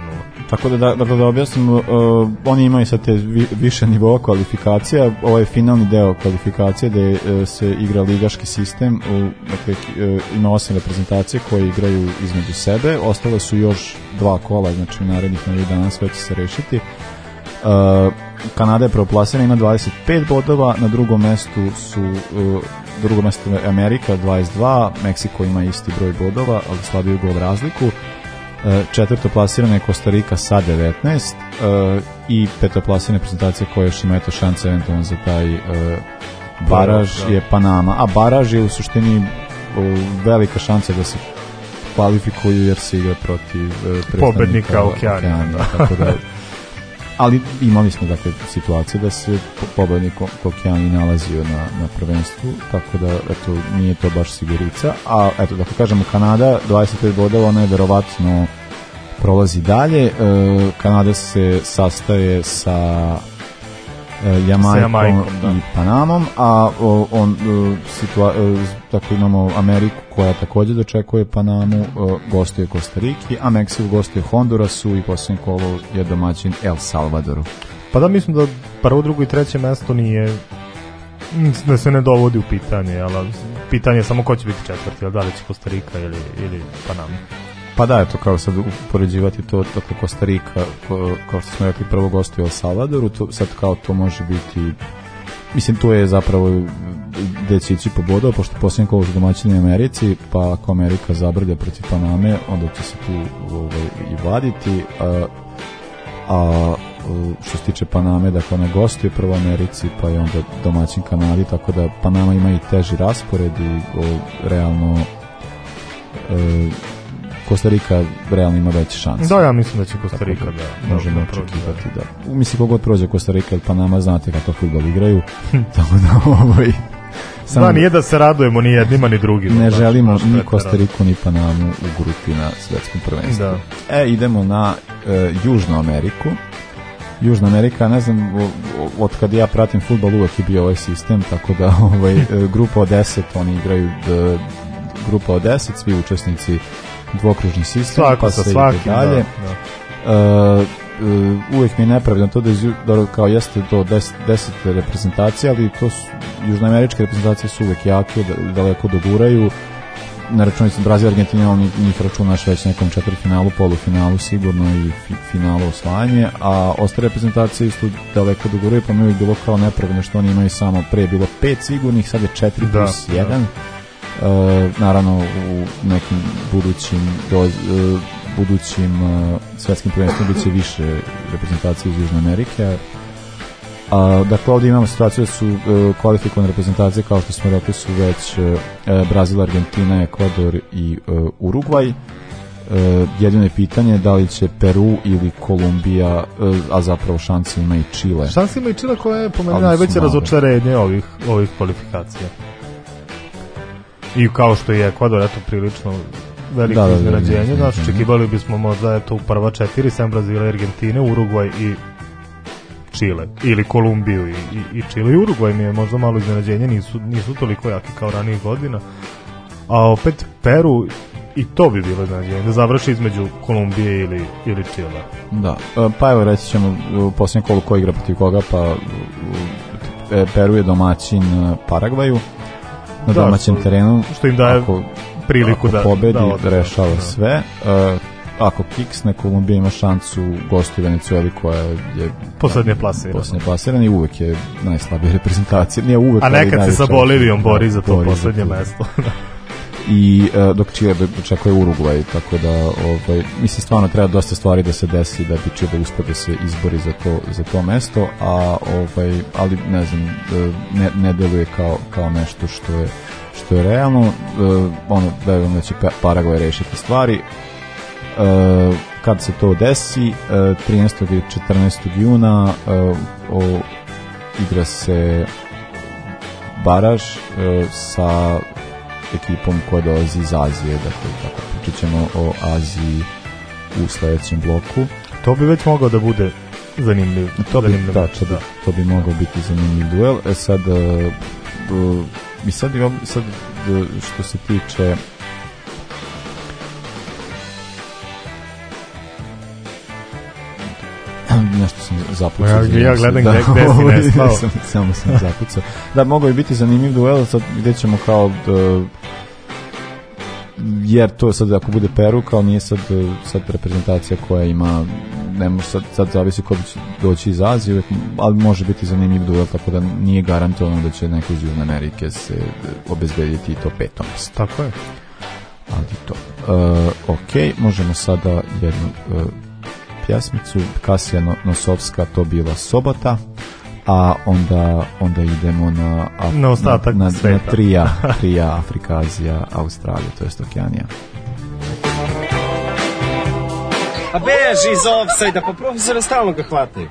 Tako 0.51 0.69
da, 0.69 0.77
da, 0.77 0.95
dakle, 0.95 1.17
da 1.17 1.27
objasnim, 1.27 1.69
uh, 1.69 1.83
oni 2.45 2.65
imaju 2.65 2.87
sad 2.87 3.05
te 3.05 3.13
vi, 3.13 3.47
više 3.61 3.87
nivoa 3.87 4.19
kvalifikacija, 4.19 5.11
ovo 5.23 5.39
je 5.39 5.45
finalni 5.45 5.87
deo 5.87 6.15
kvalifikacije 6.23 6.91
gde 6.91 7.13
uh, 7.13 7.49
se 7.49 7.71
igra 7.81 8.03
ligaški 8.03 8.47
sistem, 8.47 9.01
u, 9.11 9.31
dakle, 9.51 9.75
uh, 10.15 10.23
ima 10.37 10.53
osam 10.53 10.77
reprezentacije 10.77 11.41
koje 11.51 11.69
igraju 11.69 12.09
između 12.25 12.53
sebe, 12.53 12.99
ostale 12.99 13.41
su 13.41 13.57
još 13.57 13.95
dva 14.19 14.39
kola, 14.39 14.73
znači 14.73 15.05
narednih 15.05 15.49
nedelju 15.49 15.67
dana 15.69 15.91
sve 15.91 16.09
će 16.09 16.15
se 16.15 16.35
rešiti. 16.35 16.77
Uh, 16.77 16.83
Kanada 18.55 18.85
je 18.85 18.89
prvoplasirana, 18.89 19.45
ima 19.45 19.57
25 19.57 20.29
bodova, 20.29 20.75
na 20.79 20.89
drugom 20.89 21.23
mestu 21.23 21.71
su 21.77 22.03
uh, 22.03 22.63
drugo 23.03 23.23
mesto 23.23 23.51
je 23.51 23.67
Amerika 23.67 24.17
22, 24.17 24.91
Meksiko 25.05 25.45
ima 25.45 25.65
isti 25.65 25.93
broj 25.99 26.13
bodova, 26.13 26.61
ali 26.71 26.79
slabiju 26.79 27.19
gol 27.23 27.39
razliku. 27.39 27.85
E, 28.65 28.83
četvrto 28.93 29.29
plasirana 29.29 29.75
je 29.75 29.81
Kostarika 29.81 30.37
sa 30.37 30.63
19 31.03 31.33
e, 31.33 32.01
i 32.29 32.49
peto 32.61 32.81
plasirana 32.81 33.19
reprezentacija 33.19 33.67
koja 33.75 33.85
još 33.85 34.05
ima 34.05 34.17
eto 34.17 34.31
šanse 34.31 34.69
eventualno 34.69 35.03
za 35.03 35.17
taj 35.25 35.55
e, 35.55 35.59
baraž 36.69 37.25
Da. 37.27 37.35
je 37.35 37.43
Panama, 37.51 37.95
a 37.99 38.07
baraž 38.15 38.55
je 38.55 38.63
u 38.63 38.69
suštini 38.69 39.23
o, 39.77 39.81
velika 40.25 40.59
šansa 40.59 40.93
da 40.93 41.05
se 41.05 41.19
kvalifikuju 41.95 42.67
jer 42.67 42.79
se 42.79 42.99
igra 42.99 43.15
protiv 43.23 43.73
Pobednika 44.21 44.83
Okeanije, 44.83 45.53
da. 45.53 45.79
tako 45.79 45.95
da 45.95 46.13
ali 47.17 47.41
imali 47.61 47.91
smo 47.91 48.07
dakle 48.09 48.33
situaciju 48.49 49.01
da 49.01 49.11
se 49.11 49.39
po- 49.61 49.67
pobednik 49.77 50.13
Okeani 50.45 50.91
nalazio 50.91 51.45
na, 51.45 51.67
na 51.81 51.89
prvenstvu, 51.97 52.53
tako 52.71 52.99
da 52.99 53.13
eto, 53.15 53.57
nije 53.77 53.95
to 53.95 54.11
baš 54.15 54.31
sigurica, 54.31 54.95
a 55.07 55.31
eto, 55.39 55.57
dakle 55.57 55.73
kažemo 55.77 56.05
Kanada, 56.13 56.59
25 56.69 57.13
bodova, 57.17 57.49
ona 57.49 57.61
je 57.61 57.67
verovatno 57.67 58.47
prolazi 59.23 59.61
dalje, 59.61 60.05
e, 60.07 60.13
Kanada 60.83 61.15
se 61.15 61.61
sastaje 61.65 62.43
sa 62.43 63.19
Jamajkom, 64.25 64.73
Sa 64.73 64.79
Jamajkom, 64.79 65.25
da. 65.43 65.51
i 65.51 65.61
Panamom, 65.75 66.27
a 66.37 66.71
o, 66.81 67.07
on 67.11 67.33
e, 67.33 67.77
situa 67.91 68.33
e, 68.37 68.57
dakle 68.93 69.17
imamo 69.17 69.51
Ameriku 69.57 69.97
koja 70.15 70.33
takođe 70.33 70.75
dočekuje 70.75 71.25
Panamu, 71.25 71.77
e, 71.77 71.87
gostuje 72.31 72.67
Kostariki, 72.67 73.37
a 73.41 73.51
Meksiko 73.51 73.89
gostuje 73.89 74.23
Hondurasu 74.23 74.97
i 74.97 75.03
posljednje 75.03 75.43
kolo 75.45 75.79
je 75.95 76.05
domaćin 76.05 76.53
El 76.63 76.77
Salvadoru. 76.77 77.45
Pa 77.93 78.01
da 78.01 78.09
mislim 78.09 78.37
da 78.37 78.47
prvo, 78.83 79.03
drugo 79.03 79.23
i 79.23 79.27
treće 79.27 79.59
mesto 79.59 79.95
nije 79.95 80.39
da 81.67 81.77
se 81.77 81.91
ne 81.91 82.01
dovodi 82.01 82.39
u 82.39 82.43
pitanje, 82.51 83.01
ali 83.01 83.33
pitanje 83.71 83.97
je 83.97 84.05
samo 84.05 84.23
ko 84.23 84.37
će 84.37 84.47
biti 84.47 84.67
četvrti, 84.67 85.11
da 85.11 85.21
li 85.21 85.31
će 85.31 85.45
Kostarika 85.47 85.99
ili, 85.99 86.19
ili 86.39 86.63
Panama. 86.89 87.17
Pa 87.77 87.87
da, 87.87 88.01
eto, 88.01 88.19
kao 88.25 88.39
sad 88.39 88.55
upoređivati 88.89 89.43
to, 89.43 89.65
dakle, 89.75 89.97
Kostarika, 90.01 90.65
ko, 90.89 91.11
kao 91.31 91.41
što 91.41 91.51
smo 91.51 91.67
rekli, 91.67 91.87
prvo 91.91 92.09
gostuje 92.09 92.45
u 92.45 92.49
Salvadoru, 92.49 93.09
to, 93.09 93.33
sad 93.33 93.49
kao 93.61 93.75
to 93.75 93.95
može 93.95 94.25
biti 94.25 94.73
mislim 95.55 95.77
to 95.77 95.93
je 95.93 96.07
zapravo 96.07 96.63
gde 97.45 97.61
će 97.61 97.75
ići 97.75 97.91
pobodao, 97.91 98.33
pošto 98.33 98.57
posljednje 98.61 98.87
kolo 98.89 99.05
su 99.05 99.13
domaćini 99.13 99.59
Americi, 99.59 100.17
pa 100.33 100.53
ako 100.53 100.73
Amerika 100.73 101.15
zabrlja 101.15 101.57
protiv 101.57 101.85
Paname, 101.91 102.37
onda 102.49 102.69
će 102.77 102.83
se 102.83 102.95
tu 103.07 103.13
ovaj, 103.55 103.87
i 104.11 104.29
vaditi, 104.29 104.83
a, 105.01 105.27
a 106.29 106.75
što 107.43 107.59
se 107.59 107.65
tiče 107.65 107.85
Paname, 107.85 108.31
dakle 108.31 108.55
ona 108.55 108.69
gostuje 108.75 109.11
prvo 109.11 109.35
Americi, 109.35 109.89
pa 110.01 110.09
je 110.09 110.21
onda 110.21 110.43
domaćin 110.65 111.03
Kanadi, 111.03 111.45
tako 111.45 111.73
da 111.73 111.89
Panama 112.03 112.35
ima 112.35 112.51
i 112.51 112.59
teži 112.71 112.97
raspored 112.97 113.53
i 113.61 113.99
o, 113.99 114.19
realno 114.45 114.99
e, 116.31 116.69
Kostarika 117.49 118.05
realno 118.31 118.59
ima 118.59 118.71
veće 118.71 118.99
šanse. 118.99 119.35
Da, 119.35 119.43
ja 119.43 119.53
mislim 119.53 119.79
da 119.79 119.85
će 119.85 119.95
Kostarika 120.03 120.45
da, 120.45 120.51
da 120.51 120.95
možemo 120.95 121.21
da 121.21 121.23
očekivati 121.23 121.89
da. 121.95 122.33
Mislim 122.33 122.59
kogod 122.59 122.81
prođe 122.81 123.07
Kostarika 123.07 123.49
ili 123.51 123.63
Panama 123.67 124.01
znate 124.01 124.33
kako 124.33 124.53
fudbal 124.53 124.87
igraju. 124.87 125.23
tako 125.77 125.95
da 125.95 126.31
ovaj 126.33 126.73
Samo, 127.47 127.67
da, 127.67 127.73
nije 127.73 127.91
da 127.91 128.03
se 128.03 128.19
radujemo 128.19 128.61
ni 128.61 128.71
jednima 128.71 129.09
ni 129.09 129.19
drugima. 129.19 129.61
Ne 129.61 129.71
želimo 129.71 130.13
ni 130.13 130.43
Kostariku 130.45 131.05
ni 131.05 131.15
Panamu 131.25 131.69
u 131.69 132.03
grupi 132.03 132.31
na 132.31 132.51
svetskom 132.51 133.01
prvenstvu. 133.07 133.45
Da. 133.45 133.59
E, 133.91 134.09
idemo 134.09 134.45
na 134.45 134.75
e, 135.07 135.33
Južnu 135.45 135.79
Ameriku. 135.79 136.29
Južna 137.21 137.49
Amerika, 137.49 137.89
ne 137.89 138.01
znam, 138.01 138.35
od 138.99 139.11
kad 139.21 139.33
ja 139.33 139.47
pratim 139.47 139.81
futbol 139.81 140.15
uvek 140.15 140.39
je 140.39 140.45
bio 140.49 140.63
ovaj 140.63 140.77
sistem, 140.77 141.23
tako 141.31 141.55
da 141.59 141.77
ovaj, 141.81 142.17
e, 142.19 142.25
grupa 142.53 142.81
od 142.81 142.89
10, 142.89 143.21
oni 143.35 143.55
igraju 143.55 143.91
d, 144.07 144.39
grupa 145.09 145.33
od 145.33 145.43
10, 145.43 145.59
svi 145.85 145.95
učesnici 145.95 146.59
dvokružni 147.17 147.65
sistem, 147.65 148.05
Svako 148.05 148.21
pa 148.21 148.31
sa 148.31 148.43
se 148.43 148.51
svakim, 148.51 148.81
ide 148.81 148.91
dalje. 148.91 149.17
Da, 149.17 150.13
da. 150.13 150.61
Uh, 150.61 150.67
uvek 151.55 151.79
mi 151.79 151.85
je 151.85 151.89
nepravedno 151.89 152.27
to 152.27 152.41
da 152.41 152.51
je 152.51 152.57
da 152.87 153.07
kao 153.07 153.27
jeste 153.27 153.63
to 153.71 153.85
10 153.85 154.13
10 154.29 154.49
reprezentacija, 154.65 155.53
ali 155.53 155.71
to 155.81 155.91
su 155.91 156.07
južnoameričke 156.49 157.03
reprezentacije 157.03 157.49
su 157.49 157.65
uvek 157.65 157.87
jake, 157.87 158.23
da, 158.23 158.53
daleko 158.53 158.89
doguraju. 158.89 159.51
Na 160.31 160.45
računici 160.45 160.81
Brazil, 160.81 161.09
Argentina, 161.09 161.51
on 161.51 161.59
njih 161.59 162.03
računaš 162.03 162.47
već 162.47 162.65
nekom 162.65 162.91
četvrtfinalu, 162.91 163.51
polufinalu 163.59 164.19
sigurno 164.19 164.65
i 164.71 164.91
fi, 165.07 165.15
finalu 165.33 165.69
osvajanje, 165.69 166.29
a 166.41 166.75
ostale 166.79 167.09
reprezentacije 167.09 167.69
isto 167.69 167.87
daleko 168.15 168.49
doguraju, 168.49 168.83
pa 168.87 168.93
mi 168.93 169.07
je 169.07 169.15
bilo 169.15 169.35
kao 169.45 169.57
nepravedno 169.57 170.03
što 170.03 170.19
oni 170.19 170.31
imaju 170.31 170.51
samo 170.51 170.85
pre 170.91 171.07
bilo 171.07 171.27
pet 171.41 171.59
sigurnih, 171.61 172.09
sad 172.09 172.23
je 172.23 172.29
4 172.29 172.51
Da, 172.73 172.85
plus 172.85 173.07
da. 173.07 173.15
1. 173.15 173.43
E, 173.43 173.76
naravno 174.79 175.19
u 175.51 175.65
nekim 175.89 176.19
budućim 176.53 177.01
do, 177.31 177.45
e, 177.45 177.51
budućim 178.37 179.03
uh, 179.03 179.41
svetskim 179.59 179.93
prvenstvima 179.93 180.33
biće 180.33 180.51
više 180.51 181.01
reprezentacije 181.33 181.93
iz 181.93 182.01
Južne 182.01 182.19
Amerike. 182.19 182.77
A, 183.91 184.25
dakle, 184.31 184.55
ovdje 184.55 184.69
imamo 184.69 184.87
situaciju 184.87 185.25
da 185.25 185.31
su 185.31 185.47
uh, 185.47 185.97
kvalifikovane 186.01 186.49
reprezentacije, 186.49 187.03
kao 187.09 187.21
što 187.21 187.33
smo 187.33 187.51
rekli, 187.51 187.75
su 187.75 187.89
već 187.93 188.39
uh, 188.39 189.09
Brazil, 189.09 189.43
Argentina, 189.43 190.03
Ekvador 190.03 190.61
i 190.73 190.99
uh, 191.07 191.29
Urugvaj. 191.39 191.89
Uh, 191.89 191.95
jedino 193.21 193.45
je 193.45 193.51
pitanje 193.51 193.99
da 193.99 194.15
li 194.15 194.29
će 194.29 194.49
Peru 194.61 194.97
ili 195.05 195.31
Kolumbija, 195.41 196.25
uh, 196.39 196.57
a 196.71 196.83
zapravo 196.83 197.19
šanse 197.19 197.63
ima 197.63 197.77
i 197.77 197.83
Čile. 197.93 198.29
Šanse 198.29 198.61
ima 198.61 198.71
i 198.71 198.75
Čile 198.75 198.97
koja 198.97 199.21
je 199.21 199.31
po 199.31 199.43
meni 199.43 199.61
najveće 199.61 200.01
razočarenje 200.01 200.77
ovih, 200.77 201.05
ovih 201.29 201.51
kvalifikacija. 201.57 202.29
I 204.17 204.29
kao 204.33 204.55
što 204.57 204.73
je 204.73 204.89
Ekvador, 204.89 205.23
eto, 205.23 205.41
prilično 205.47 205.95
veliko 206.57 206.81
Da, 206.81 206.87
da, 206.87 206.93
da, 206.93 206.97
iznenađenje, 206.97 207.57
da, 207.57 207.63
da. 207.63 207.69
očekivali 207.69 208.27
bismo 208.27 208.59
možda 208.59 208.95
eto 208.95 209.15
u 209.15 209.19
prva 209.19 209.51
četiri, 209.51 209.91
sem 209.91 210.11
Brazila, 210.11 210.45
i 210.45 210.49
Argentine, 210.49 211.01
Urugvaj 211.01 211.47
i 211.47 211.75
Čile, 212.93 213.27
ili 213.45 213.65
Kolumbiju 213.65 214.29
i, 214.29 214.33
i, 214.33 214.79
i 214.79 214.83
Čile. 214.93 215.13
I 215.13 215.17
Urugvaj 215.17 215.53
mi 215.53 215.63
je 215.63 215.73
možda 215.73 215.99
malo 215.99 216.19
iznenađenje, 216.19 216.69
nisu, 216.69 217.01
nisu 217.01 217.35
toliko 217.35 217.71
jaki 217.71 217.93
kao 217.99 218.11
ranijih 218.11 218.43
godina, 218.43 218.81
a 219.69 219.91
opet 219.91 220.27
Peru 220.43 220.87
i 221.37 221.45
to 221.45 221.71
bi 221.71 221.83
bilo 221.83 222.03
iznenađenje, 222.03 222.43
da 222.43 222.53
završi 222.53 222.91
između 222.91 223.29
Kolumbije 223.47 224.01
ili, 224.01 224.25
ili 224.47 224.65
Čile. 224.75 225.03
Da, 225.31 225.57
e, 225.77 225.89
pa 225.99 226.11
evo 226.11 226.25
reći 226.25 226.47
ćemo 226.47 226.77
u 226.99 227.11
posljednjem 227.11 227.47
kolu 227.47 227.61
ko 227.61 227.77
igra 227.77 227.93
protiv 227.93 228.17
koga, 228.17 228.41
pa 228.51 228.75
e, 230.13 230.27
Peru 230.35 230.57
je 230.57 230.63
domaćin 230.63 231.23
e, 231.23 231.57
Paragvaju 231.69 232.19
na 233.07 233.13
Da, 233.13 233.21
domaćem 233.21 233.57
terenu. 233.57 234.03
što 234.17 234.27
im 234.27 234.37
daje 234.37 234.59
ako, 234.59 234.83
priliku 235.29 235.53
ako 235.59 235.69
da- 235.69 235.83
pobedi, 235.83 236.13
da 236.13 236.25
ode, 236.25 236.51
rešava 236.51 236.89
da. 236.89 237.01
sve. 237.01 237.31
E, 237.31 237.43
ako 238.39 238.63
kiksne, 238.77 239.13
Kolumbija 239.13 239.57
ima 239.57 239.71
šancu 239.71 240.21
gosti 240.51 240.83
Venecueli 240.83 241.31
koja 241.33 241.59
je 241.59 242.11
Poslednje 242.39 242.75
plasirana. 242.75 243.19
Poslednje 243.19 243.45
plasirana 243.45 243.85
i 243.85 243.89
uvek 243.89 244.21
je 244.21 244.37
najslabija 244.63 245.13
reprezentacija. 245.13 245.85
Nije 245.85 245.99
uvek, 245.99 246.25
A 246.25 246.29
nekad 246.29 246.65
se 246.65 246.73
sa 246.73 246.87
Bolivijom 246.87 247.43
bori 247.43 247.71
za 247.71 247.81
to 247.81 248.05
poslednje 248.05 248.43
to. 248.43 248.49
mesto. 248.49 248.85
i 249.89 250.29
e, 250.35 250.55
dok 250.55 250.73
Čile 250.73 250.95
očekuje 251.19 251.53
Urugvaj, 251.53 252.03
tako 252.13 252.39
da 252.39 252.51
ovaj, 252.65 253.23
mislim 253.41 253.61
stvarno 253.61 253.89
treba 253.89 254.09
dosta 254.09 254.35
stvari 254.35 254.63
da 254.63 254.73
se 254.73 254.87
desi 254.87 255.25
da 255.25 255.35
bi 255.35 255.57
Čile 255.57 255.81
uspio 255.81 256.05
da 256.09 256.15
se 256.15 256.37
izbori 256.45 256.79
za 256.79 256.93
to, 256.93 257.21
za 257.33 257.45
to 257.45 257.63
mesto, 257.63 258.09
a 258.21 258.57
ovaj, 258.77 259.21
ali 259.37 259.59
ne 259.71 259.85
znam, 259.85 260.03
e, 260.03 260.53
ne, 260.75 260.91
ne 260.97 261.13
deluje 261.13 261.47
kao, 261.57 261.79
kao 261.91 262.11
nešto 262.11 262.47
što 262.47 262.73
je 262.73 262.89
što 263.37 263.55
je 263.55 263.63
realno, 263.63 264.05
e, 264.05 264.11
ono, 264.89 265.13
verujem 265.27 265.55
da 265.55 265.61
će 265.61 265.75
Pa- 265.81 265.91
Paragvaj 266.03 266.39
rešiti 266.39 266.77
stvari, 266.77 267.15
e, 267.15 267.23
kad 269.05 269.23
se 269.23 269.33
to 269.41 269.55
desi, 269.55 270.09
e, 270.09 270.13
13. 270.69 271.19
i 271.19 271.23
14. 271.49 271.79
juna 271.97 272.49
e, 272.49 272.71
o, 273.33 273.61
igra 274.47 274.65
se 274.65 275.27
baraž 276.65 277.03
e, 277.03 277.65
sa 277.71 278.39
ekipom 279.15 279.61
koja 279.71 279.83
dolazi 279.83 280.21
iz 280.21 280.35
Azije, 280.35 280.75
dakle 280.75 281.11
tako 281.23 281.43
pričat 281.53 281.81
ćemo 281.81 282.09
o 282.15 282.33
Aziji 282.43 283.05
u 283.85 283.89
sledećem 283.89 284.41
bloku. 284.41 284.87
To 285.25 285.35
bi 285.35 285.47
već 285.47 285.65
mogao 285.65 285.89
da 285.89 285.99
bude 285.99 286.31
zanimljiv. 286.79 287.29
To 287.53 287.61
bi, 287.61 287.69
zanimljiv 287.69 287.95
da, 287.95 288.07
to 288.07 288.25
bi, 288.25 288.35
to 288.65 288.73
bi 288.73 288.85
mogao 288.85 289.15
biti 289.19 289.41
zanimljiv 289.41 289.87
duel. 289.91 290.17
E 290.27 290.35
sad, 290.35 290.61
e, 290.69 290.73
e, 290.73 291.13
i 292.47 292.51
sad, 292.51 292.75
imam, 292.75 293.01
sad 293.05 293.23
e, 293.23 293.85
što 294.07 294.23
se 294.23 294.39
tiče 294.39 294.97
zapucao. 302.17 302.65
Ja- 302.65 302.81
ja 302.81 302.97
gledam 302.97 303.25
da, 303.25 303.33
gde- 303.33 303.43
gde 303.85 304.03
si 304.03 304.07
nestao. 304.09 304.31
sam, 304.31 304.51
samo 304.65 304.95
sam 304.95 305.13
zapucao. 305.13 305.63
Da, 305.95 306.05
mogao 306.05 306.29
je 306.29 306.35
biti 306.35 306.55
zanimljiv 306.55 306.93
duel, 306.93 307.25
sad 307.25 307.43
gde 307.59 307.73
ćemo 307.73 307.99
kao 308.07 308.31
da, 308.47 308.83
jer 310.85 311.11
to 311.11 311.33
sad 311.33 311.53
ako 311.53 311.71
bude 311.71 311.89
Peru 311.97 312.23
kao 312.23 312.43
nije 312.43 312.61
sad, 312.61 312.79
e, 312.79 313.05
sad 313.25 313.43
reprezentacija 313.49 314.17
koja 314.29 314.45
ima 314.45 314.85
ne 315.39 315.49
može 315.49 315.67
sad, 315.67 315.83
sad 315.95 316.09
zavisi 316.13 316.43
ko 316.43 316.55
će 316.55 316.81
doći 317.03 317.31
iz 317.31 317.41
Azije 317.41 317.83
ali 318.19 318.37
može 318.37 318.65
biti 318.65 318.87
zanimljiv 318.87 319.25
duel 319.25 319.47
tako 319.47 319.71
da 319.71 319.81
nije 319.81 320.23
garantovano 320.23 320.83
da 320.83 320.91
će 320.91 321.09
neko 321.09 321.33
iz 321.33 321.43
Južne 321.43 321.63
Amerike 321.63 322.11
se 322.11 322.35
e, 322.35 322.39
obezbediti 322.89 323.53
i 323.53 323.63
to 323.63 323.71
peto 323.79 324.05
mesto 324.13 324.33
Tako 324.37 324.63
je. 324.63 324.71
ali 325.73 325.85
to 326.07 326.15
uh, 326.55 326.93
ok, 327.09 327.59
možemo 327.59 327.95
sada 327.95 328.31
jednu 328.63 328.89
uh, 329.17 329.23
pjesmicu 330.07 330.59
Kasija 330.81 331.21
No- 331.21 331.37
Nosovska 331.45 332.07
to 332.07 332.25
bila 332.25 332.55
sobota 332.55 333.17
a 333.87 334.15
onda 334.27 334.87
onda 335.01 335.23
idemo 335.23 335.71
na 335.71 336.07
Af- 336.21 336.33
Na 336.35 336.49
ostatak 336.51 336.95
na, 336.95 336.99
na, 336.99 337.05
na 337.05 337.11
sveta. 337.11 337.51
trija, 337.51 337.89
trija 338.21 338.57
Afrika, 338.57 338.99
Azija, 338.99 339.47
Australija, 339.53 340.11
to 340.19 340.25
jest 340.25 340.41
Okeanija. 340.41 340.85
A 344.13 344.19
beži 344.19 344.73
iz 344.73 344.79
offside, 344.87 345.41
pa 345.41 345.53
profesora 345.53 346.01
stalno 346.03 346.33
ga 346.33 346.43
hvataju. 346.43 346.89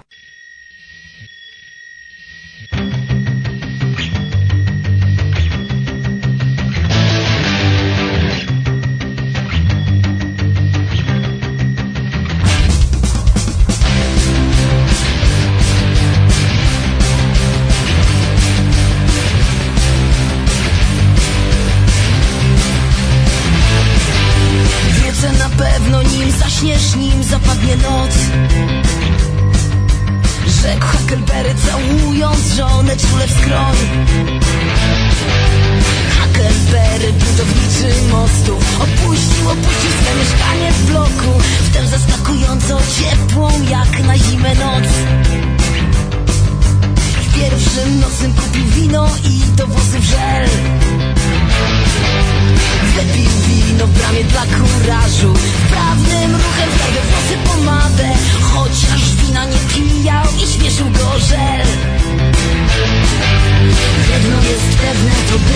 zaczniesz, 26.65 26.95
nim 26.95 27.23
zapadnie 27.23 27.75
noc. 27.75 28.11
Rzekł 30.61 30.85
Huckleberry 30.87 31.55
całując 31.55 32.53
żonę 32.57 32.97
czule 32.97 33.27
w 33.27 33.31
skroń. 33.31 33.75
Huckleberry 36.19 37.13
budowniczy 37.13 38.01
mostu 38.11 38.55
Opuścił, 38.55 39.49
opuścił 39.49 39.91
swe 39.91 40.15
mieszkanie 40.19 40.71
w 40.71 40.85
bloku 40.85 41.39
W 41.61 41.89
zaskakująco 41.89 42.77
ciepłą 42.99 43.49
jak 43.69 44.03
na 44.05 44.17
zimę 44.17 44.55
noc. 44.55 44.83
W 47.21 47.35
pierwszym 47.35 47.99
nocnym 47.99 48.33
kupił 48.33 48.65
wino 48.65 49.09
i 49.23 49.39
do 49.55 49.67
włosów 49.67 50.03
żel. 50.03 50.49
Wypił 52.95 53.29
wino 53.47 53.87
w 53.87 53.91
bramie 53.91 54.23
dla 54.23 54.41
kurażu 54.41 55.33